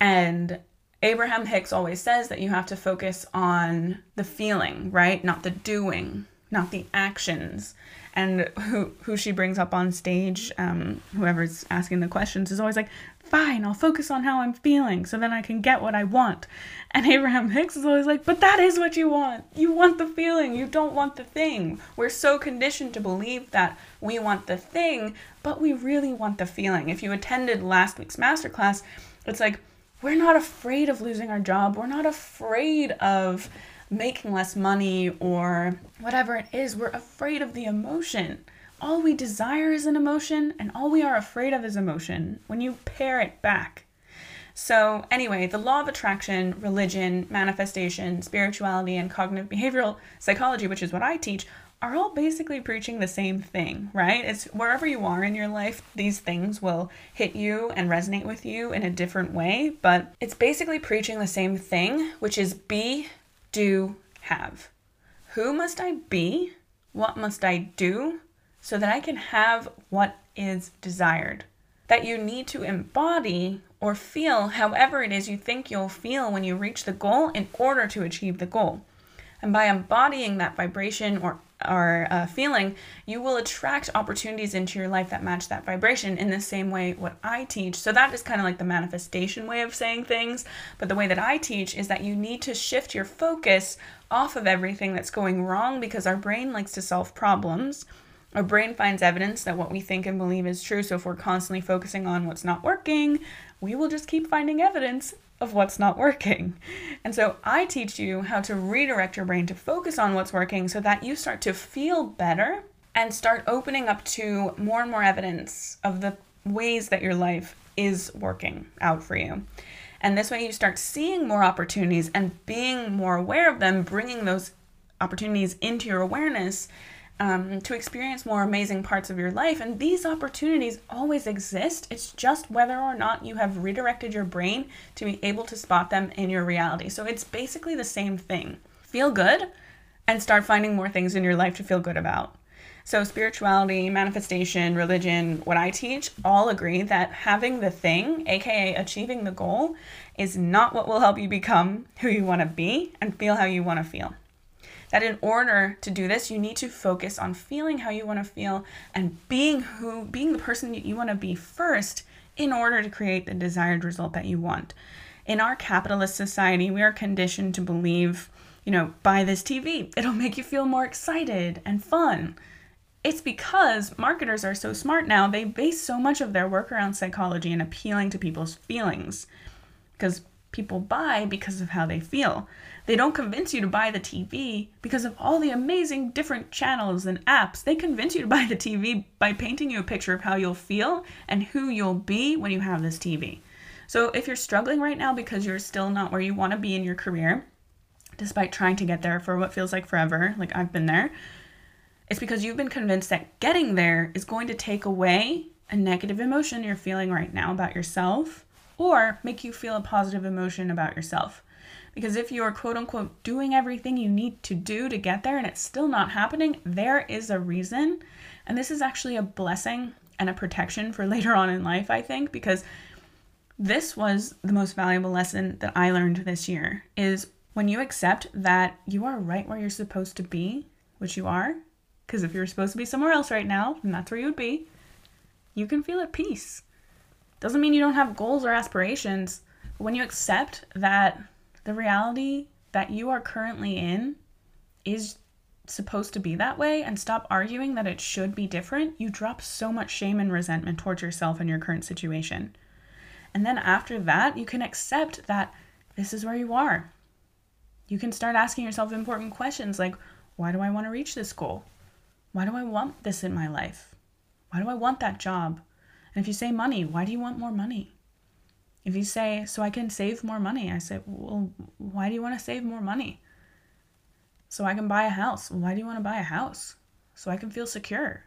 And 0.00 0.58
abraham 1.02 1.46
hicks 1.46 1.72
always 1.72 2.00
says 2.00 2.28
that 2.28 2.40
you 2.40 2.48
have 2.48 2.66
to 2.66 2.76
focus 2.76 3.26
on 3.34 3.98
the 4.16 4.24
feeling 4.24 4.90
right? 4.92 5.22
Not 5.22 5.42
the 5.42 5.50
doing 5.50 6.26
not 6.52 6.70
the 6.70 6.86
actions. 6.94 7.74
And 8.14 8.50
who 8.68 8.92
who 9.02 9.16
she 9.16 9.32
brings 9.32 9.58
up 9.58 9.72
on 9.72 9.90
stage 9.90 10.52
um, 10.58 11.00
whoever's 11.16 11.64
asking 11.70 12.00
the 12.00 12.08
questions 12.08 12.52
is 12.52 12.60
always 12.60 12.76
like 12.76 12.90
fine, 13.32 13.64
I'll 13.64 13.72
focus 13.72 14.10
on 14.10 14.24
how 14.24 14.42
I'm 14.42 14.52
feeling 14.52 15.06
so 15.06 15.16
then 15.16 15.32
I 15.32 15.40
can 15.40 15.62
get 15.62 15.80
what 15.80 15.94
I 15.94 16.04
want. 16.04 16.46
And 16.90 17.06
Abraham 17.06 17.48
Hicks 17.48 17.78
is 17.78 17.86
always 17.86 18.04
like, 18.04 18.26
but 18.26 18.42
that 18.42 18.60
is 18.60 18.78
what 18.78 18.94
you 18.94 19.08
want. 19.08 19.44
You 19.56 19.72
want 19.72 19.96
the 19.96 20.06
feeling, 20.06 20.54
you 20.54 20.66
don't 20.66 20.92
want 20.92 21.16
the 21.16 21.24
thing. 21.24 21.80
We're 21.96 22.10
so 22.10 22.38
conditioned 22.38 22.92
to 22.92 23.00
believe 23.00 23.50
that 23.52 23.78
we 24.02 24.18
want 24.18 24.48
the 24.48 24.58
thing, 24.58 25.14
but 25.42 25.62
we 25.62 25.72
really 25.72 26.12
want 26.12 26.36
the 26.36 26.44
feeling. 26.44 26.90
If 26.90 27.02
you 27.02 27.10
attended 27.10 27.62
last 27.62 27.98
week's 27.98 28.16
masterclass, 28.16 28.82
it's 29.24 29.40
like, 29.40 29.60
we're 30.02 30.14
not 30.14 30.36
afraid 30.36 30.90
of 30.90 31.00
losing 31.00 31.30
our 31.30 31.40
job. 31.40 31.76
We're 31.76 31.86
not 31.86 32.04
afraid 32.04 32.90
of 33.00 33.48
making 33.88 34.32
less 34.32 34.54
money 34.54 35.08
or 35.20 35.80
whatever 36.00 36.36
it 36.36 36.48
is. 36.52 36.76
We're 36.76 36.88
afraid 36.88 37.40
of 37.40 37.54
the 37.54 37.64
emotion 37.64 38.44
all 38.82 39.00
we 39.00 39.14
desire 39.14 39.70
is 39.70 39.86
an 39.86 39.94
emotion, 39.94 40.54
and 40.58 40.72
all 40.74 40.90
we 40.90 41.02
are 41.02 41.16
afraid 41.16 41.52
of 41.52 41.64
is 41.64 41.76
emotion 41.76 42.40
when 42.48 42.60
you 42.60 42.76
pare 42.84 43.20
it 43.20 43.40
back. 43.40 43.86
So, 44.54 45.06
anyway, 45.10 45.46
the 45.46 45.56
law 45.56 45.80
of 45.80 45.88
attraction, 45.88 46.56
religion, 46.60 47.26
manifestation, 47.30 48.20
spirituality, 48.20 48.96
and 48.96 49.10
cognitive 49.10 49.48
behavioral 49.48 49.96
psychology, 50.18 50.66
which 50.66 50.82
is 50.82 50.92
what 50.92 51.02
I 51.02 51.16
teach, 51.16 51.46
are 51.80 51.96
all 51.96 52.10
basically 52.10 52.60
preaching 52.60 52.98
the 52.98 53.08
same 53.08 53.40
thing, 53.40 53.90
right? 53.94 54.24
It's 54.24 54.44
wherever 54.46 54.86
you 54.86 55.04
are 55.06 55.24
in 55.24 55.34
your 55.34 55.48
life, 55.48 55.82
these 55.94 56.18
things 56.18 56.60
will 56.60 56.90
hit 57.14 57.34
you 57.34 57.70
and 57.70 57.88
resonate 57.88 58.24
with 58.24 58.44
you 58.44 58.72
in 58.72 58.82
a 58.82 58.90
different 58.90 59.32
way, 59.32 59.72
but 59.80 60.14
it's 60.20 60.34
basically 60.34 60.78
preaching 60.78 61.18
the 61.18 61.26
same 61.26 61.56
thing, 61.56 62.12
which 62.18 62.36
is 62.36 62.54
be, 62.54 63.08
do, 63.52 63.96
have. 64.22 64.68
Who 65.34 65.52
must 65.52 65.80
I 65.80 65.94
be? 66.08 66.52
What 66.92 67.16
must 67.16 67.44
I 67.44 67.58
do? 67.76 68.20
So 68.62 68.78
that 68.78 68.94
I 68.94 69.00
can 69.00 69.16
have 69.16 69.68
what 69.90 70.16
is 70.34 70.70
desired. 70.80 71.44
That 71.88 72.06
you 72.06 72.16
need 72.16 72.46
to 72.48 72.62
embody 72.62 73.60
or 73.80 73.94
feel 73.94 74.48
however 74.48 75.02
it 75.02 75.12
is 75.12 75.28
you 75.28 75.36
think 75.36 75.70
you'll 75.70 75.88
feel 75.90 76.32
when 76.32 76.44
you 76.44 76.56
reach 76.56 76.84
the 76.84 76.92
goal 76.92 77.28
in 77.30 77.48
order 77.52 77.86
to 77.88 78.04
achieve 78.04 78.38
the 78.38 78.46
goal. 78.46 78.80
And 79.42 79.52
by 79.52 79.64
embodying 79.64 80.38
that 80.38 80.56
vibration 80.56 81.18
or 81.18 81.40
or 81.68 82.08
uh, 82.10 82.26
feeling, 82.26 82.74
you 83.06 83.22
will 83.22 83.36
attract 83.36 83.88
opportunities 83.94 84.52
into 84.52 84.80
your 84.80 84.88
life 84.88 85.10
that 85.10 85.22
match 85.22 85.48
that 85.48 85.64
vibration 85.64 86.18
in 86.18 86.28
the 86.28 86.40
same 86.40 86.72
way 86.72 86.92
what 86.94 87.16
I 87.22 87.44
teach. 87.44 87.76
So 87.76 87.92
that 87.92 88.12
is 88.12 88.20
kind 88.20 88.40
of 88.40 88.44
like 88.44 88.58
the 88.58 88.64
manifestation 88.64 89.46
way 89.46 89.60
of 89.60 89.72
saying 89.72 90.06
things. 90.06 90.44
But 90.78 90.88
the 90.88 90.96
way 90.96 91.06
that 91.06 91.20
I 91.20 91.38
teach 91.38 91.76
is 91.76 91.86
that 91.86 92.02
you 92.02 92.16
need 92.16 92.42
to 92.42 92.54
shift 92.54 92.96
your 92.96 93.04
focus 93.04 93.78
off 94.10 94.34
of 94.34 94.48
everything 94.48 94.92
that's 94.92 95.10
going 95.10 95.44
wrong 95.44 95.78
because 95.78 96.04
our 96.04 96.16
brain 96.16 96.52
likes 96.52 96.72
to 96.72 96.82
solve 96.82 97.14
problems 97.14 97.84
our 98.34 98.42
brain 98.42 98.74
finds 98.74 99.02
evidence 99.02 99.44
that 99.44 99.56
what 99.56 99.70
we 99.70 99.80
think 99.80 100.06
and 100.06 100.18
believe 100.18 100.46
is 100.46 100.62
true. 100.62 100.82
So 100.82 100.96
if 100.96 101.04
we're 101.04 101.16
constantly 101.16 101.60
focusing 101.60 102.06
on 102.06 102.26
what's 102.26 102.44
not 102.44 102.62
working, 102.62 103.20
we 103.60 103.74
will 103.74 103.88
just 103.88 104.08
keep 104.08 104.26
finding 104.26 104.60
evidence 104.60 105.14
of 105.40 105.52
what's 105.52 105.78
not 105.78 105.98
working. 105.98 106.54
And 107.04 107.14
so 107.14 107.36
I 107.44 107.66
teach 107.66 107.98
you 107.98 108.22
how 108.22 108.40
to 108.42 108.54
redirect 108.54 109.16
your 109.16 109.26
brain 109.26 109.46
to 109.46 109.54
focus 109.54 109.98
on 109.98 110.14
what's 110.14 110.32
working 110.32 110.68
so 110.68 110.80
that 110.80 111.02
you 111.02 111.16
start 111.16 111.40
to 111.42 111.52
feel 111.52 112.04
better 112.04 112.62
and 112.94 113.12
start 113.12 113.44
opening 113.46 113.88
up 113.88 114.04
to 114.04 114.54
more 114.56 114.82
and 114.82 114.90
more 114.90 115.02
evidence 115.02 115.78
of 115.82 116.00
the 116.00 116.16
ways 116.44 116.88
that 116.88 117.02
your 117.02 117.14
life 117.14 117.56
is 117.76 118.12
working 118.14 118.66
out 118.80 119.02
for 119.02 119.16
you. 119.16 119.44
And 120.00 120.16
this 120.16 120.30
way 120.30 120.44
you 120.44 120.52
start 120.52 120.78
seeing 120.78 121.28
more 121.28 121.44
opportunities 121.44 122.10
and 122.14 122.44
being 122.44 122.92
more 122.92 123.16
aware 123.16 123.50
of 123.50 123.60
them, 123.60 123.82
bringing 123.82 124.24
those 124.24 124.52
opportunities 125.00 125.56
into 125.60 125.88
your 125.88 126.00
awareness 126.00 126.68
um, 127.20 127.60
to 127.60 127.74
experience 127.74 128.26
more 128.26 128.42
amazing 128.42 128.82
parts 128.82 129.10
of 129.10 129.18
your 129.18 129.30
life. 129.30 129.60
And 129.60 129.78
these 129.78 130.04
opportunities 130.04 130.80
always 130.90 131.26
exist. 131.26 131.86
It's 131.90 132.12
just 132.12 132.50
whether 132.50 132.76
or 132.78 132.94
not 132.94 133.24
you 133.24 133.36
have 133.36 133.62
redirected 133.62 134.12
your 134.12 134.24
brain 134.24 134.66
to 134.96 135.04
be 135.04 135.18
able 135.22 135.44
to 135.44 135.56
spot 135.56 135.90
them 135.90 136.10
in 136.16 136.30
your 136.30 136.44
reality. 136.44 136.88
So 136.88 137.04
it's 137.04 137.24
basically 137.24 137.74
the 137.74 137.84
same 137.84 138.18
thing. 138.18 138.58
Feel 138.80 139.10
good 139.10 139.48
and 140.06 140.22
start 140.22 140.44
finding 140.44 140.74
more 140.74 140.88
things 140.88 141.14
in 141.14 141.24
your 141.24 141.36
life 141.36 141.56
to 141.56 141.64
feel 141.64 141.80
good 141.80 141.96
about. 141.96 142.34
So, 142.84 143.04
spirituality, 143.04 143.88
manifestation, 143.90 144.74
religion, 144.74 145.40
what 145.44 145.56
I 145.56 145.70
teach 145.70 146.10
all 146.24 146.48
agree 146.48 146.82
that 146.82 147.12
having 147.12 147.60
the 147.60 147.70
thing, 147.70 148.26
aka 148.26 148.74
achieving 148.74 149.22
the 149.22 149.30
goal, 149.30 149.76
is 150.18 150.36
not 150.36 150.74
what 150.74 150.88
will 150.88 150.98
help 150.98 151.16
you 151.16 151.28
become 151.28 151.86
who 152.00 152.08
you 152.08 152.24
want 152.24 152.40
to 152.40 152.46
be 152.46 152.92
and 153.00 153.16
feel 153.16 153.36
how 153.36 153.44
you 153.44 153.62
want 153.62 153.78
to 153.78 153.84
feel 153.84 154.14
that 154.92 155.02
in 155.02 155.18
order 155.22 155.76
to 155.80 155.90
do 155.90 156.06
this, 156.06 156.30
you 156.30 156.38
need 156.38 156.56
to 156.58 156.68
focus 156.68 157.18
on 157.18 157.34
feeling 157.34 157.78
how 157.78 157.90
you 157.90 158.06
want 158.06 158.18
to 158.18 158.30
feel 158.30 158.64
and 158.94 159.26
being 159.28 159.62
who 159.62 160.04
being 160.04 160.32
the 160.32 160.38
person 160.38 160.74
you 160.74 160.94
want 160.94 161.08
to 161.08 161.16
be 161.16 161.34
first 161.34 162.04
in 162.36 162.52
order 162.52 162.82
to 162.82 162.90
create 162.90 163.26
the 163.26 163.34
desired 163.34 163.84
result 163.84 164.12
that 164.12 164.26
you 164.26 164.38
want. 164.38 164.74
In 165.24 165.40
our 165.40 165.56
capitalist 165.56 166.14
society, 166.14 166.70
we 166.70 166.82
are 166.82 166.92
conditioned 166.92 167.54
to 167.54 167.62
believe, 167.62 168.28
you 168.64 168.72
know, 168.72 168.92
buy 169.02 169.24
this 169.24 169.42
TV. 169.42 169.92
It'll 169.96 170.12
make 170.12 170.36
you 170.36 170.44
feel 170.44 170.66
more 170.66 170.84
excited 170.84 171.62
and 171.64 171.82
fun. 171.82 172.36
It's 173.02 173.20
because 173.20 173.96
marketers 173.98 174.44
are 174.44 174.54
so 174.54 174.72
smart 174.72 175.08
now, 175.08 175.26
they 175.26 175.44
base 175.44 175.80
so 175.80 175.98
much 175.98 176.20
of 176.20 176.32
their 176.32 176.48
work 176.48 176.70
around 176.70 176.94
psychology 176.94 177.52
and 177.52 177.62
appealing 177.62 178.10
to 178.10 178.18
people's 178.18 178.54
feelings. 178.54 179.26
Because 179.94 180.20
people 180.52 180.78
buy 180.78 181.24
because 181.24 181.60
of 181.60 181.70
how 181.70 181.86
they 181.86 181.98
feel. 181.98 182.46
They 182.86 182.96
don't 182.96 183.14
convince 183.14 183.54
you 183.54 183.60
to 183.60 183.66
buy 183.66 183.90
the 183.90 184.00
TV 184.00 184.68
because 184.82 185.04
of 185.04 185.14
all 185.18 185.38
the 185.38 185.50
amazing 185.50 186.10
different 186.10 186.50
channels 186.50 187.06
and 187.06 187.24
apps. 187.26 187.64
They 187.64 187.74
convince 187.74 188.14
you 188.14 188.20
to 188.20 188.26
buy 188.26 188.46
the 188.48 188.56
TV 188.56 189.04
by 189.18 189.32
painting 189.32 189.70
you 189.70 189.80
a 189.80 189.84
picture 189.84 190.12
of 190.12 190.22
how 190.22 190.36
you'll 190.36 190.54
feel 190.54 191.04
and 191.28 191.42
who 191.42 191.68
you'll 191.68 191.94
be 191.94 192.36
when 192.36 192.52
you 192.52 192.60
have 192.60 192.82
this 192.82 192.98
TV. 192.98 193.40
So 193.86 194.08
if 194.10 194.26
you're 194.26 194.36
struggling 194.36 194.80
right 194.80 194.98
now 194.98 195.12
because 195.14 195.46
you're 195.46 195.58
still 195.58 195.90
not 195.90 196.12
where 196.12 196.20
you 196.20 196.34
want 196.34 196.52
to 196.52 196.58
be 196.58 196.74
in 196.74 196.84
your 196.84 196.94
career, 196.94 197.46
despite 198.16 198.52
trying 198.52 198.76
to 198.76 198.84
get 198.84 199.02
there 199.02 199.20
for 199.20 199.38
what 199.38 199.52
feels 199.52 199.72
like 199.72 199.86
forever, 199.86 200.34
like 200.38 200.54
I've 200.54 200.72
been 200.72 200.86
there, 200.86 201.10
It's 202.08 202.20
because 202.20 202.44
you've 202.44 202.56
been 202.58 202.68
convinced 202.68 203.08
that 203.10 203.38
getting 203.40 203.74
there 203.74 204.12
is 204.14 204.24
going 204.24 204.48
to 204.48 204.54
take 204.54 204.84
away 204.84 205.46
a 205.70 205.76
negative 205.76 206.20
emotion 206.20 206.62
you're 206.62 206.76
feeling 206.76 207.10
right 207.10 207.32
now 207.32 207.52
about 207.52 207.74
yourself 207.74 208.44
or 208.78 209.18
make 209.22 209.44
you 209.44 209.52
feel 209.52 209.76
a 209.76 209.80
positive 209.80 210.24
emotion 210.24 210.70
about 210.70 210.96
yourself. 210.96 211.42
Because 211.94 212.16
if 212.16 212.32
you 212.32 212.42
are 212.42 212.52
quote 212.52 212.76
unquote 212.76 213.22
doing 213.22 213.54
everything 213.54 213.96
you 213.96 214.08
need 214.08 214.42
to 214.44 214.54
do 214.54 214.88
to 214.88 214.96
get 214.96 215.22
there 215.22 215.36
and 215.36 215.46
it's 215.46 215.60
still 215.60 215.88
not 215.88 216.12
happening, 216.12 216.60
there 216.64 217.00
is 217.00 217.30
a 217.30 217.38
reason. 217.38 218.00
And 218.46 218.56
this 218.56 218.70
is 218.70 218.80
actually 218.80 219.16
a 219.16 219.22
blessing 219.22 219.92
and 220.18 220.30
a 220.30 220.34
protection 220.34 220.92
for 220.92 221.06
later 221.14 221.34
on 221.34 221.50
in 221.50 221.62
life, 221.62 221.90
I 221.90 222.00
think, 222.00 222.32
because 222.32 222.64
this 223.58 223.96
was 223.96 224.34
the 224.42 224.52
most 224.52 224.74
valuable 224.74 225.10
lesson 225.10 225.58
that 225.58 225.72
I 225.76 225.90
learned 225.90 226.16
this 226.18 226.48
year 226.48 226.84
is 226.96 227.28
when 227.52 227.68
you 227.68 227.80
accept 227.80 228.26
that 228.32 228.78
you 228.86 229.04
are 229.04 229.18
right 229.18 229.46
where 229.46 229.58
you're 229.58 229.70
supposed 229.70 230.16
to 230.16 230.22
be, 230.22 230.66
which 230.98 231.16
you 231.16 231.26
are, 231.26 231.56
because 232.06 232.22
if 232.22 232.32
you're 232.32 232.46
supposed 232.46 232.72
to 232.72 232.78
be 232.78 232.84
somewhere 232.84 233.12
else 233.12 233.30
right 233.30 233.46
now, 233.46 233.76
and 233.82 233.92
that's 233.92 234.10
where 234.10 234.18
you 234.18 234.26
would 234.26 234.36
be, 234.36 234.66
you 235.54 235.66
can 235.66 235.82
feel 235.82 236.00
at 236.00 236.12
peace. 236.12 236.62
Doesn't 237.42 237.60
mean 237.60 237.74
you 237.74 237.80
don't 237.80 237.94
have 237.94 238.14
goals 238.14 238.44
or 238.44 238.52
aspirations. 238.52 239.40
But 239.76 239.82
when 239.82 239.96
you 239.96 240.04
accept 240.04 240.64
that 240.76 241.20
the 241.64 241.74
reality 241.74 242.46
that 242.70 242.92
you 242.92 243.10
are 243.10 243.20
currently 243.20 243.78
in 243.78 244.14
is 244.84 245.16
supposed 245.66 246.12
to 246.12 246.20
be 246.20 246.36
that 246.36 246.56
way 246.56 246.84
and 246.84 247.00
stop 247.00 247.26
arguing 247.28 247.74
that 247.74 247.88
it 247.88 248.00
should 248.00 248.36
be 248.36 248.46
different, 248.46 248.94
you 248.96 249.10
drop 249.10 249.42
so 249.42 249.72
much 249.72 249.90
shame 249.90 250.20
and 250.20 250.32
resentment 250.32 250.78
towards 250.78 251.02
yourself 251.02 251.40
and 251.40 251.50
your 251.50 251.58
current 251.58 251.84
situation. 251.84 252.54
And 253.34 253.44
then 253.44 253.58
after 253.58 253.98
that, 253.98 254.38
you 254.38 254.46
can 254.46 254.62
accept 254.62 255.26
that 255.26 255.52
this 255.96 256.14
is 256.14 256.24
where 256.24 256.36
you 256.36 256.54
are. 256.54 256.92
You 257.88 257.98
can 257.98 258.12
start 258.12 258.36
asking 258.36 258.66
yourself 258.66 258.92
important 258.92 259.34
questions 259.34 259.80
like 259.80 259.96
why 260.36 260.52
do 260.52 260.60
I 260.60 260.70
want 260.70 260.86
to 260.86 260.90
reach 260.90 261.16
this 261.16 261.32
goal? 261.32 261.64
Why 262.30 262.44
do 262.44 262.54
I 262.54 262.62
want 262.62 263.02
this 263.02 263.24
in 263.24 263.34
my 263.34 263.48
life? 263.48 263.96
Why 264.50 264.62
do 264.62 264.68
I 264.68 264.74
want 264.74 265.00
that 265.00 265.18
job? 265.18 265.60
And 266.14 266.22
if 266.22 266.26
you 266.26 266.34
say 266.34 266.52
money, 266.52 266.84
why 266.84 267.04
do 267.04 267.12
you 267.12 267.20
want 267.20 267.38
more 267.38 267.52
money? 267.52 267.92
If 268.84 268.96
you 268.96 269.04
say, 269.04 269.44
so 269.46 269.62
I 269.62 269.70
can 269.70 269.90
save 269.90 270.24
more 270.24 270.40
money, 270.40 270.70
I 270.70 270.78
say, 270.78 271.00
well, 271.06 271.52
why 271.78 272.08
do 272.08 272.14
you 272.14 272.22
want 272.22 272.38
to 272.38 272.44
save 272.44 272.64
more 272.64 272.80
money? 272.80 273.20
So 274.48 274.64
I 274.64 274.74
can 274.74 274.88
buy 274.88 275.04
a 275.04 275.10
house. 275.10 275.50
Why 275.50 275.72
do 275.72 275.78
you 275.78 275.86
want 275.86 275.98
to 275.98 276.04
buy 276.04 276.18
a 276.18 276.22
house? 276.22 276.76
So 277.14 277.30
I 277.30 277.36
can 277.36 277.50
feel 277.50 277.66
secure. 277.66 278.24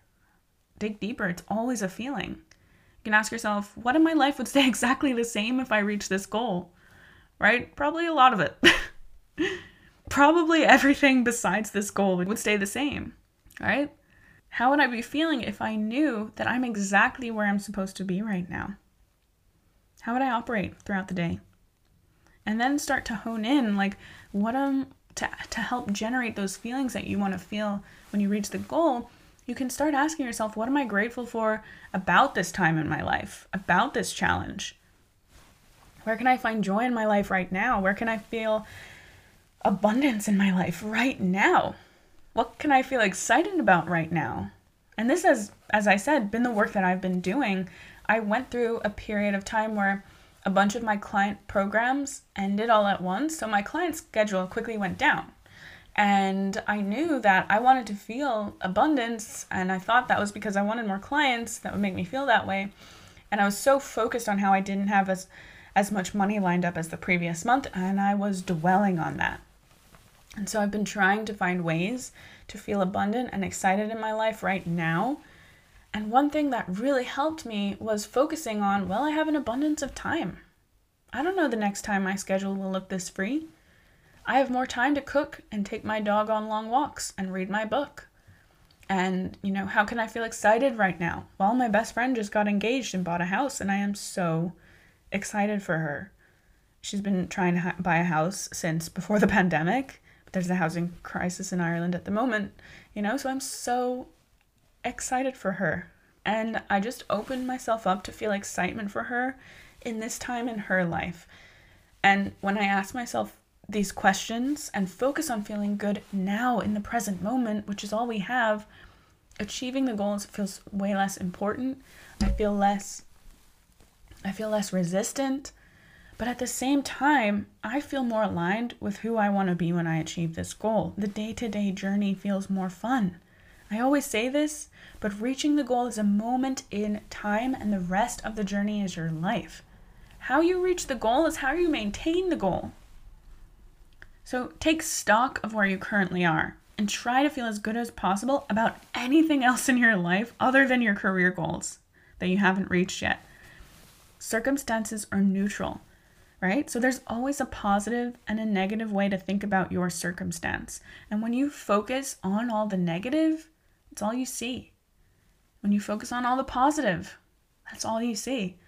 Dig 0.80 1.00
deeper. 1.00 1.28
It's 1.28 1.43
always 1.48 1.82
a 1.82 1.89
feeling. 1.89 2.30
You 2.30 3.04
can 3.04 3.13
ask 3.13 3.32
yourself, 3.32 3.78
what 3.78 3.95
in 3.95 4.04
my 4.04 4.13
life 4.13 4.38
would 4.38 4.48
stay 4.48 4.67
exactly 4.67 5.13
the 5.13 5.24
same 5.24 5.60
if 5.60 5.71
I 5.71 5.80
reach 5.80 6.10
this 6.10 6.26
goal? 6.26 6.71
Right? 7.38 7.76
Probably 7.76 8.08
a 8.08 8.13
lot 8.13 8.34
of 8.34 8.39
it. 8.39 8.58
Probably 10.10 10.63
everything 10.63 11.24
besides 11.24 11.71
this 11.71 11.91
goal 11.91 12.17
would 12.17 12.39
stay 12.39 12.58
the 12.58 12.65
same. 12.65 13.13
Right? 13.60 13.91
How 14.55 14.69
would 14.69 14.79
I 14.79 14.87
be 14.87 15.01
feeling 15.01 15.41
if 15.41 15.61
I 15.61 15.75
knew 15.75 16.31
that 16.37 16.47
I'm 16.47 16.63
exactly 16.63 17.29
where 17.29 17.45
I'm 17.45 17.59
supposed 17.59 17.97
to 17.97 18.05
be 18.05 18.21
right 18.21 18.49
now? 18.49 18.75
How 19.99 20.13
would 20.13 20.21
I 20.21 20.29
operate 20.29 20.79
throughout 20.79 21.09
the 21.09 21.13
day? 21.13 21.41
And 22.45 22.61
then 22.61 22.79
start 22.79 23.03
to 23.07 23.15
hone 23.15 23.43
in 23.43 23.75
like 23.75 23.97
what 24.31 24.55
am 24.55 24.87
to 25.15 25.29
to 25.49 25.59
help 25.59 25.91
generate 25.91 26.37
those 26.37 26.55
feelings 26.55 26.93
that 26.93 27.05
you 27.05 27.19
want 27.19 27.33
to 27.33 27.37
feel 27.37 27.83
when 28.13 28.21
you 28.21 28.29
reach 28.29 28.49
the 28.49 28.57
goal, 28.57 29.09
you 29.45 29.55
can 29.55 29.69
start 29.69 29.93
asking 29.93 30.25
yourself, 30.25 30.55
what 30.55 30.69
am 30.69 30.77
I 30.77 30.85
grateful 30.85 31.25
for 31.25 31.61
about 31.93 32.33
this 32.33 32.49
time 32.49 32.77
in 32.77 32.87
my 32.87 33.01
life, 33.01 33.49
about 33.51 33.93
this 33.93 34.13
challenge? 34.13 34.77
Where 36.05 36.15
can 36.15 36.27
I 36.27 36.37
find 36.37 36.63
joy 36.63 36.85
in 36.85 36.93
my 36.93 37.05
life 37.05 37.29
right 37.29 37.51
now? 37.51 37.81
Where 37.81 37.93
can 37.93 38.07
I 38.07 38.19
feel 38.19 38.65
abundance 39.63 40.29
in 40.29 40.37
my 40.37 40.53
life 40.53 40.81
right 40.81 41.19
now? 41.19 41.75
What 42.36 42.58
can 42.58 42.69
I 42.69 42.82
feel 42.82 43.00
excited 43.00 43.62
about 43.62 43.88
right 43.88 44.12
now? 44.12 44.52
And 44.98 45.10
this 45.10 45.24
has, 45.24 45.54
as 45.69 45.88
I 45.88 45.95
said, 45.95 46.32
been 46.32 46.43
the 46.43 46.52
work 46.52 46.74
that 46.74 46.84
I've 46.84 47.00
been 47.00 47.21
doing. 47.21 47.69
I 48.08 48.19
went 48.19 48.52
through 48.52 48.82
a 48.84 48.89
period 48.89 49.34
of 49.34 49.45
time 49.45 49.74
where 49.74 50.04
a 50.43 50.50
bunch 50.50 50.76
of 50.76 50.84
my 50.84 50.98
client 50.98 51.38
programs 51.48 52.24
ended 52.36 52.69
all 52.69 52.88
at 52.88 53.00
once, 53.00 53.38
so 53.38 53.48
my 53.48 53.62
client 53.62 53.95
schedule 53.95 54.48
quickly 54.48 54.78
went 54.78 54.98
down. 54.98 55.32
And 55.95 56.62
I 56.67 56.82
knew 56.82 57.21
that 57.21 57.45
I 57.50 57.60
wanted 57.60 57.88
to 57.88 57.95
feel 57.95 58.58
abundance, 58.60 59.45
and 59.50 59.71
I 59.71 59.80
thought 59.80 60.10
that 60.10 60.19
was 60.19 60.34
because 60.34 60.58
I 60.58 60.62
wanted 60.62 60.88
more 60.88 61.00
clients 61.00 61.58
that 61.60 61.71
would 61.71 61.82
make 61.82 61.95
me 61.95 62.04
feel 62.04 62.26
that 62.26 62.45
way. 62.45 62.74
And 63.32 63.39
I 63.39 63.45
was 63.45 63.58
so 63.58 63.80
focused 63.80 64.28
on 64.28 64.39
how 64.39 64.52
I 64.52 64.60
didn't 64.60 64.89
have 64.89 65.08
as 65.08 65.28
as 65.74 65.89
much 65.89 66.13
money 66.13 66.39
lined 66.39 66.65
up 66.65 66.78
as 66.78 66.89
the 66.89 66.98
previous 66.98 67.45
month, 67.45 67.67
and 67.74 68.02
I 68.02 68.13
was 68.13 68.41
dwelling 68.41 69.00
on 69.00 69.15
that. 69.17 69.39
And 70.36 70.50
so 70.50 70.62
I've 70.62 70.71
been 70.71 70.86
trying 70.86 71.26
to 71.26 71.34
find 71.34 71.63
ways 71.63 72.12
to 72.48 72.58
feel 72.58 72.82
abundant 72.82 73.30
and 73.32 73.43
excited 73.43 73.89
in 73.89 74.00
my 74.00 74.13
life 74.13 74.43
right 74.43 74.65
now. 74.67 75.19
And 75.93 76.12
one 76.12 76.30
thing 76.30 76.50
that 76.50 76.65
really 76.67 77.06
helped 77.06 77.45
me 77.45 77.78
was 77.80 78.06
focusing 78.06 78.62
on, 78.62 78.88
well, 78.88 79.04
I 79.04 79.12
have 79.12 79.28
an 79.28 79.36
abundance 79.36 79.82
of 79.82 79.95
time. 79.95 80.39
I 81.13 81.24
don't 81.24 81.38
know 81.38 81.48
the 81.48 81.56
next 81.56 81.84
time 81.84 82.04
my 82.04 82.15
schedule 82.15 82.56
will 82.56 82.71
look 82.71 82.89
this 82.89 83.08
free. 83.08 83.48
I 84.26 84.39
have 84.39 84.50
more 84.50 84.65
time 84.65 84.95
to 84.95 85.02
cook 85.02 85.41
and 85.52 85.65
take 85.65 85.86
my 85.86 86.02
dog 86.02 86.30
on 86.30 86.48
long 86.48 86.69
walks 86.69 87.13
and 87.17 87.32
read 87.32 87.50
my 87.50 87.63
book. 87.63 88.10
And, 88.89 89.38
you 89.41 89.52
know, 89.52 89.65
how 89.65 89.86
can 89.86 90.00
I 90.00 90.08
feel 90.08 90.24
excited 90.24 90.78
right 90.78 91.00
now? 91.00 91.28
Well, 91.38 91.56
my 91.56 91.69
best 91.69 91.93
friend 91.93 92.15
just 92.15 92.32
got 92.32 92.48
engaged 92.48 92.93
and 92.93 93.04
bought 93.04 93.21
a 93.21 93.26
house, 93.26 93.62
and 93.62 93.71
I 93.71 93.78
am 93.78 93.95
so 93.95 94.54
excited 95.12 95.63
for 95.63 95.78
her. 95.78 96.12
She's 96.82 97.02
been 97.02 97.28
trying 97.28 97.56
to 97.56 97.76
buy 97.80 97.98
a 97.98 98.04
house 98.04 98.50
since 98.52 98.89
before 98.89 99.19
the 99.19 99.28
pandemic, 99.38 100.04
there's 100.36 100.50
a 100.50 100.56
housing 100.56 100.91
crisis 101.02 101.54
in 101.54 101.62
Ireland 101.62 101.95
at 101.95 102.04
the 102.04 102.12
moment, 102.12 102.52
you 102.93 103.02
know, 103.02 103.15
so 103.15 103.30
I'm 103.30 103.39
so 103.39 104.08
excited 104.84 105.38
for 105.38 105.54
her. 105.54 105.89
And 106.26 106.62
I 106.69 106.82
just 106.82 107.06
opened 107.10 107.48
myself 107.48 107.88
up 107.88 108.04
to 108.04 108.12
feel 108.12 108.34
excitement 108.34 108.91
for 108.91 109.04
her 109.04 109.38
in 109.80 110.02
this 110.02 110.19
time 110.19 110.50
in 110.50 110.58
her 110.58 110.84
life. 110.84 111.26
And 112.04 112.34
when 112.41 112.58
I 112.58 112.65
ask 112.65 112.93
myself 112.93 113.38
these 113.69 113.93
questions 113.93 114.69
and 114.74 114.91
focus 114.91 115.30
on 115.30 115.43
feeling 115.43 115.78
good 115.78 116.02
now 116.12 116.60
in 116.60 116.74
the 116.74 116.82
present 116.82 117.21
moment, 117.21 117.65
which 117.65 117.84
is 117.86 117.93
all 117.93 118.06
we 118.06 118.19
have, 118.19 118.67
achieving 119.39 119.86
the 119.86 119.93
goals 119.93 120.26
feels 120.26 120.60
way 120.69 120.93
less 120.93 121.15
important. 121.15 121.82
I 122.21 122.30
feel 122.30 122.54
less 122.54 123.04
I 124.26 124.34
feel 124.34 124.50
less 124.50 124.74
resistant. 124.74 125.54
But 126.17 126.28
at 126.30 126.39
the 126.39 126.47
same 126.47 126.82
time, 126.82 127.47
I 127.63 127.82
feel 127.82 128.04
more 128.04 128.23
aligned 128.23 128.75
with 128.80 128.97
who 128.97 129.17
I 129.17 129.30
want 129.30 129.49
to 129.49 129.56
be 129.56 129.73
when 129.73 129.88
I 129.88 129.97
achieve 129.97 130.36
this 130.36 130.54
goal. 130.54 130.93
The 130.97 131.08
day 131.08 131.34
to 131.34 131.49
day 131.49 131.71
journey 131.71 132.13
feels 132.13 132.49
more 132.49 132.69
fun. 132.69 133.17
I 133.69 133.80
always 133.80 134.06
say 134.06 134.30
this, 134.30 134.69
but 134.99 135.19
reaching 135.19 135.56
the 135.56 135.63
goal 135.63 135.88
is 135.88 135.97
a 135.97 136.04
moment 136.04 136.63
in 136.71 137.01
time, 137.10 137.54
and 137.54 137.73
the 137.73 137.80
rest 137.80 138.23
of 138.23 138.36
the 138.36 138.43
journey 138.43 138.82
is 138.82 138.95
your 138.95 139.12
life. 139.12 139.62
How 140.19 140.39
you 140.39 140.63
reach 140.63 140.88
the 140.88 140.95
goal 140.95 141.25
is 141.25 141.38
how 141.38 141.51
you 141.51 141.67
maintain 141.67 142.30
the 142.30 142.36
goal. 142.36 142.71
So 144.23 144.54
take 144.60 144.82
stock 144.82 145.39
of 145.43 145.54
where 145.54 145.65
you 145.65 145.78
currently 145.78 146.23
are 146.23 146.56
and 146.78 146.88
try 146.88 147.23
to 147.23 147.30
feel 147.30 147.45
as 147.45 147.60
good 147.60 147.75
as 147.75 147.91
possible 147.91 148.45
about 148.49 148.78
anything 148.93 149.43
else 149.43 149.67
in 149.67 149.78
your 149.78 149.95
life 149.95 150.34
other 150.39 150.67
than 150.67 150.82
your 150.82 150.95
career 150.95 151.30
goals 151.30 151.80
that 152.19 152.28
you 152.28 152.38
haven't 152.38 152.69
reached 152.69 153.01
yet. 153.01 153.19
Circumstances 154.17 155.06
are 155.12 155.21
neutral 155.21 155.82
right? 156.45 156.69
So 156.69 156.79
there's 156.79 157.01
always 157.08 157.41
a 157.41 157.45
positive 157.45 158.15
and 158.27 158.39
a 158.39 158.45
negative 158.45 158.91
way 158.91 159.10
to 159.10 159.17
think 159.17 159.43
about 159.43 159.71
your 159.71 159.89
circumstance. 159.89 160.79
And 161.10 161.21
when 161.21 161.34
you 161.34 161.49
focus 161.49 162.17
on 162.23 162.51
all 162.51 162.67
the 162.67 162.77
negative, 162.77 163.49
it's 163.91 164.01
all 164.01 164.13
you 164.13 164.25
see. 164.25 164.71
When 165.62 165.71
you 165.71 165.79
focus 165.79 166.12
on 166.12 166.25
all 166.25 166.38
the 166.38 166.43
positive, 166.43 167.17
that's 167.69 167.84
all 167.84 168.01
you 168.01 168.15
see. 168.15 168.60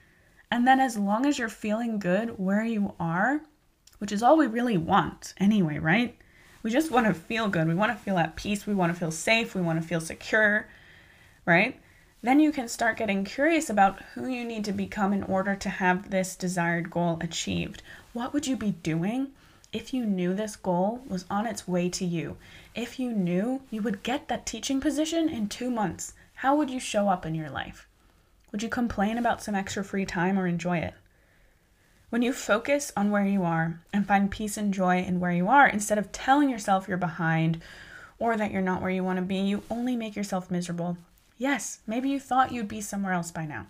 And 0.49 0.67
then 0.67 0.79
as 0.79 0.97
long 0.97 1.25
as 1.25 1.37
you're 1.37 1.49
feeling 1.49 1.99
good 1.99 2.39
where 2.39 2.63
you 2.63 2.93
are, 2.99 3.41
which 3.99 4.11
is 4.11 4.23
all 4.23 4.37
we 4.37 4.47
really 4.47 4.77
want 4.77 5.33
anyway, 5.37 5.77
right? 5.77 6.17
We 6.63 6.71
just 6.71 6.91
want 6.91 7.05
to 7.05 7.13
feel 7.13 7.47
good. 7.47 7.67
We 7.67 7.75
want 7.75 7.91
to 7.91 8.03
feel 8.03 8.17
at 8.17 8.35
peace. 8.35 8.65
We 8.65 8.73
want 8.73 8.91
to 8.91 8.99
feel 8.99 9.11
safe. 9.11 9.53
We 9.53 9.61
want 9.61 9.79
to 9.81 9.87
feel 9.87 10.01
secure, 10.01 10.67
right? 11.45 11.79
Then 12.23 12.39
you 12.39 12.51
can 12.51 12.67
start 12.67 12.97
getting 12.97 13.23
curious 13.23 13.69
about 13.69 14.01
who 14.15 14.27
you 14.27 14.43
need 14.43 14.65
to 14.65 14.71
become 14.71 15.13
in 15.13 15.21
order 15.23 15.55
to 15.55 15.69
have 15.69 16.09
this 16.09 16.35
desired 16.35 16.89
goal 16.89 17.19
achieved. 17.21 17.83
What 18.13 18.33
would 18.33 18.47
you 18.47 18.57
be 18.57 18.71
doing 18.71 19.33
if 19.71 19.93
you 19.93 20.03
knew 20.03 20.33
this 20.33 20.55
goal 20.55 21.03
was 21.07 21.25
on 21.29 21.45
its 21.45 21.67
way 21.67 21.89
to 21.89 22.03
you? 22.03 22.37
If 22.73 22.99
you 22.99 23.11
knew 23.11 23.61
you 23.69 23.83
would 23.83 24.01
get 24.01 24.29
that 24.29 24.47
teaching 24.47 24.81
position 24.81 25.29
in 25.29 25.47
two 25.47 25.69
months, 25.69 26.13
how 26.35 26.55
would 26.55 26.71
you 26.71 26.79
show 26.79 27.07
up 27.07 27.23
in 27.23 27.35
your 27.35 27.51
life? 27.51 27.87
Would 28.51 28.63
you 28.63 28.69
complain 28.69 29.19
about 29.19 29.43
some 29.43 29.53
extra 29.53 29.83
free 29.83 30.05
time 30.05 30.39
or 30.39 30.47
enjoy 30.47 30.79
it? 30.79 30.95
When 32.09 32.23
you 32.23 32.33
focus 32.33 32.91
on 32.97 33.11
where 33.11 33.25
you 33.25 33.43
are 33.43 33.79
and 33.93 34.07
find 34.07 34.31
peace 34.31 34.57
and 34.57 34.73
joy 34.73 35.03
in 35.03 35.19
where 35.19 35.31
you 35.31 35.49
are, 35.49 35.67
instead 35.67 35.99
of 35.99 36.11
telling 36.11 36.49
yourself 36.49 36.87
you're 36.87 36.97
behind 36.97 37.61
or 38.17 38.35
that 38.37 38.51
you're 38.51 38.61
not 38.61 38.81
where 38.81 38.89
you 38.89 39.03
want 39.03 39.17
to 39.17 39.23
be, 39.23 39.35
you 39.35 39.61
only 39.69 39.95
make 39.95 40.15
yourself 40.15 40.49
miserable 40.49 40.97
Yes, 41.37 41.79
maybe 41.85 42.09
you 42.09 42.19
thought 42.19 42.51
you'd 42.51 42.67
be 42.67 42.81
somewhere 42.81 43.13
else 43.13 43.29
by 43.29 43.45
now, 43.45 43.67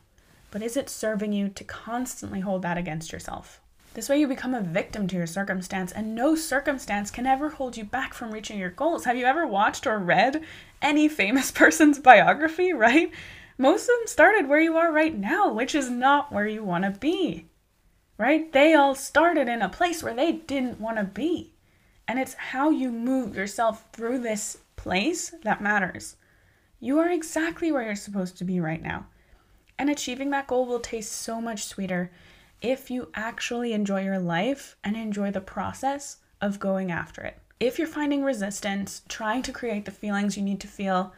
but 0.51 0.63
is 0.63 0.77
it 0.77 0.89
serving 0.89 1.33
you 1.33 1.49
to 1.49 1.63
constantly 1.65 2.39
hold 2.39 2.61
that 2.61 2.77
against 2.77 3.11
yourself? 3.11 3.59
This 3.93 4.07
way, 4.07 4.19
you 4.19 4.27
become 4.27 4.53
a 4.53 4.61
victim 4.61 5.07
to 5.07 5.15
your 5.15 5.27
circumstance, 5.27 5.91
and 5.91 6.15
no 6.15 6.35
circumstance 6.35 7.11
can 7.11 7.25
ever 7.25 7.49
hold 7.49 7.75
you 7.75 7.83
back 7.83 8.13
from 8.13 8.31
reaching 8.31 8.59
your 8.59 8.69
goals. 8.69 9.05
Have 9.05 9.17
you 9.17 9.25
ever 9.25 9.45
watched 9.45 9.85
or 9.87 9.97
read 9.97 10.43
any 10.81 11.07
famous 11.07 11.51
person's 11.63 11.99
biography, 11.99 12.71
right? 12.71 13.11
Most 13.57 13.89
of 13.89 13.97
them 13.97 14.07
started 14.07 14.47
where 14.47 14.59
you 14.59 14.77
are 14.77 14.91
right 14.91 15.17
now, 15.17 15.51
which 15.51 15.73
is 15.73 15.89
not 15.89 16.31
where 16.31 16.47
you 16.47 16.63
want 16.63 16.83
to 16.83 16.91
be, 16.91 17.47
right? 18.17 18.53
They 18.53 18.75
all 18.75 18.93
started 18.95 19.49
in 19.49 19.61
a 19.61 19.67
place 19.67 20.03
where 20.03 20.13
they 20.13 20.31
didn't 20.31 20.79
want 20.79 20.97
to 20.97 21.03
be. 21.03 21.53
And 22.07 22.19
it's 22.19 22.35
how 22.35 22.69
you 22.69 22.91
move 22.91 23.35
yourself 23.35 23.83
through 23.91 24.19
this 24.19 24.59
place 24.75 25.33
that 25.43 25.59
matters. 25.59 26.15
You 26.79 26.99
are 26.99 27.09
exactly 27.09 27.71
where 27.71 27.83
you're 27.83 27.95
supposed 27.95 28.37
to 28.37 28.43
be 28.43 28.59
right 28.59 28.81
now. 28.81 29.07
And 29.79 29.89
achieving 29.89 30.29
that 30.31 30.47
goal 30.47 30.65
will 30.65 30.79
taste 30.79 31.11
so 31.11 31.41
much 31.41 31.63
sweeter 31.63 32.11
if 32.61 32.89
you 32.89 33.09
actually 33.13 33.73
enjoy 33.73 34.03
your 34.03 34.19
life 34.19 34.75
and 34.83 34.95
enjoy 34.95 35.31
the 35.31 35.41
process 35.41 36.17
of 36.41 36.59
going 36.59 36.91
after 36.91 37.21
it. 37.21 37.39
If 37.59 37.79
you're 37.79 37.87
finding 37.87 38.23
resistance, 38.23 39.01
trying 39.07 39.41
to 39.43 39.51
create 39.51 39.85
the 39.85 39.91
feelings 39.91 40.37
you 40.37 40.43
need 40.43 40.59
to 40.59 40.67
feel 40.67 41.13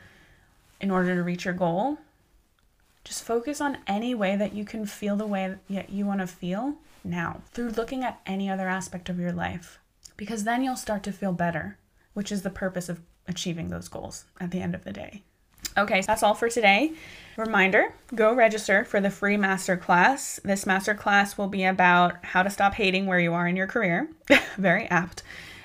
in 0.80 0.92
order 0.92 1.16
to 1.16 1.24
reach 1.24 1.46
your 1.46 1.54
goal, 1.54 1.98
just 3.04 3.24
focus 3.24 3.60
on 3.60 3.80
any 3.88 4.16
way 4.16 4.36
that 4.36 4.54
you 4.54 4.64
can 4.64 4.86
feel 4.86 5.16
the 5.16 5.28
way 5.28 5.56
that 5.70 5.90
you 5.90 6.06
want 6.06 6.22
to 6.22 6.28
feel 6.28 6.76
now 7.04 7.42
through 7.52 7.70
looking 7.70 8.04
at 8.04 8.22
any 8.26 8.50
other 8.50 8.68
aspect 8.68 9.10
of 9.10 9.20
your 9.20 9.34
life. 9.34 9.80
Because 10.16 10.44
then 10.44 10.64
you'll 10.64 10.76
start 10.76 11.04
to 11.04 11.12
feel 11.12 11.34
better, 11.34 11.78
which 12.14 12.32
is 12.32 12.44
the 12.44 12.50
purpose 12.50 12.88
of 12.88 13.02
achieving 13.28 13.70
those 13.70 13.88
goals 13.88 14.26
at 14.40 14.52
the 14.52 14.62
end 14.62 14.76
of 14.76 14.84
the 14.84 14.94
day. 14.94 15.24
Okay, 15.80 16.02
that's 16.02 16.24
all 16.24 16.34
for 16.34 16.50
today. 16.50 16.92
Reminder 17.38 17.94
go 18.14 18.34
register 18.34 18.84
for 18.84 19.00
the 19.00 19.10
free 19.10 19.38
masterclass. 19.38 20.42
This 20.42 20.66
masterclass 20.66 21.38
will 21.38 21.48
be 21.48 21.64
about 21.64 22.24
how 22.24 22.44
to 22.44 22.50
stop 22.50 22.74
hating 22.74 23.06
where 23.06 23.20
you 23.20 23.34
are 23.34 23.48
in 23.48 23.56
your 23.56 23.68
career. 23.68 24.10
Very 24.58 24.86
apt. 24.88 25.24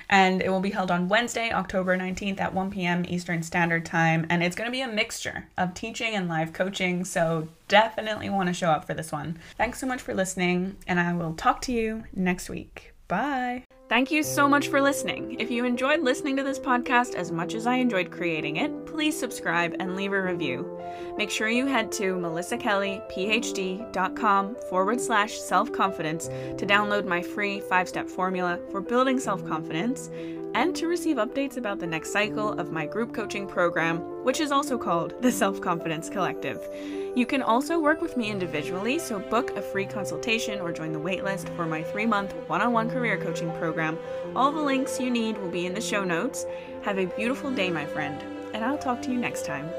And 0.09 0.41
it 0.41 0.49
will 0.49 0.61
be 0.61 0.69
held 0.69 0.91
on 0.91 1.09
Wednesday, 1.09 1.51
October 1.51 1.97
19th 1.97 2.39
at 2.39 2.53
1 2.53 2.71
p.m. 2.71 3.03
Eastern 3.09 3.43
Standard 3.43 3.85
Time. 3.85 4.25
And 4.29 4.43
it's 4.43 4.55
going 4.55 4.67
to 4.67 4.71
be 4.71 4.81
a 4.81 4.87
mixture 4.87 5.47
of 5.57 5.73
teaching 5.73 6.13
and 6.15 6.29
live 6.29 6.53
coaching. 6.53 7.03
So 7.03 7.49
definitely 7.67 8.29
want 8.29 8.47
to 8.47 8.53
show 8.53 8.69
up 8.69 8.85
for 8.85 8.93
this 8.93 9.11
one. 9.11 9.39
Thanks 9.57 9.79
so 9.79 9.87
much 9.87 10.01
for 10.01 10.13
listening, 10.13 10.77
and 10.87 10.99
I 10.99 11.13
will 11.13 11.33
talk 11.33 11.59
to 11.61 11.73
you 11.73 12.03
next 12.13 12.49
week. 12.49 12.93
Bye. 13.07 13.64
Thank 13.87 14.09
you 14.09 14.23
so 14.23 14.49
much 14.49 14.69
for 14.69 14.81
listening. 14.81 15.39
If 15.39 15.51
you 15.51 15.63
enjoyed 15.63 16.01
listening 16.01 16.35
to 16.37 16.43
this 16.43 16.57
podcast 16.57 17.13
as 17.13 17.31
much 17.31 17.53
as 17.53 17.67
I 17.67 17.75
enjoyed 17.75 18.09
creating 18.09 18.55
it, 18.55 18.87
please 18.87 19.15
subscribe 19.17 19.75
and 19.79 19.95
leave 19.95 20.11
a 20.11 20.19
review. 20.19 20.81
Make 21.17 21.29
sure 21.29 21.49
you 21.49 21.67
head 21.67 21.91
to 21.93 22.15
melissakellyphd.com 22.15 24.55
forward 24.69 24.99
slash 24.99 25.39
self 25.39 25.71
confidence 25.71 26.27
to 26.27 26.65
download 26.65 27.05
my 27.05 27.21
free 27.21 27.59
five 27.59 27.87
step 27.87 28.09
formula 28.09 28.59
for 28.71 28.81
building 28.81 29.19
self 29.19 29.45
confidence 29.45 30.09
and 30.55 30.75
to 30.75 30.87
receive 30.87 31.17
updates 31.17 31.57
about 31.57 31.77
the 31.77 31.85
next 31.85 32.11
cycle 32.11 32.53
of 32.53 32.71
my 32.71 32.87
group 32.87 33.13
coaching 33.13 33.45
program, 33.45 33.99
which 34.25 34.39
is 34.39 34.51
also 34.51 34.75
called 34.75 35.13
the 35.21 35.31
Self 35.31 35.61
Confidence 35.61 36.09
Collective. 36.09 36.59
You 37.15 37.27
can 37.27 37.43
also 37.43 37.79
work 37.79 38.01
with 38.01 38.17
me 38.17 38.31
individually, 38.31 38.97
so 38.97 39.19
book 39.19 39.55
a 39.55 39.61
free 39.61 39.85
consultation 39.85 40.59
or 40.59 40.71
join 40.71 40.91
the 40.91 40.99
waitlist 40.99 41.55
for 41.55 41.67
my 41.67 41.83
three 41.83 42.07
month 42.07 42.33
one 42.47 42.59
on 42.59 42.73
one 42.73 42.89
career 42.89 43.17
coaching 43.17 43.51
program. 43.59 43.99
All 44.35 44.51
the 44.51 44.59
links 44.59 44.99
you 44.99 45.11
need 45.11 45.37
will 45.37 45.51
be 45.51 45.67
in 45.67 45.75
the 45.75 45.79
show 45.79 46.03
notes. 46.03 46.47
Have 46.81 46.97
a 46.97 47.05
beautiful 47.05 47.51
day, 47.51 47.69
my 47.69 47.85
friend, 47.85 48.19
and 48.55 48.65
I'll 48.65 48.79
talk 48.79 48.99
to 49.03 49.11
you 49.11 49.19
next 49.19 49.45
time. 49.45 49.69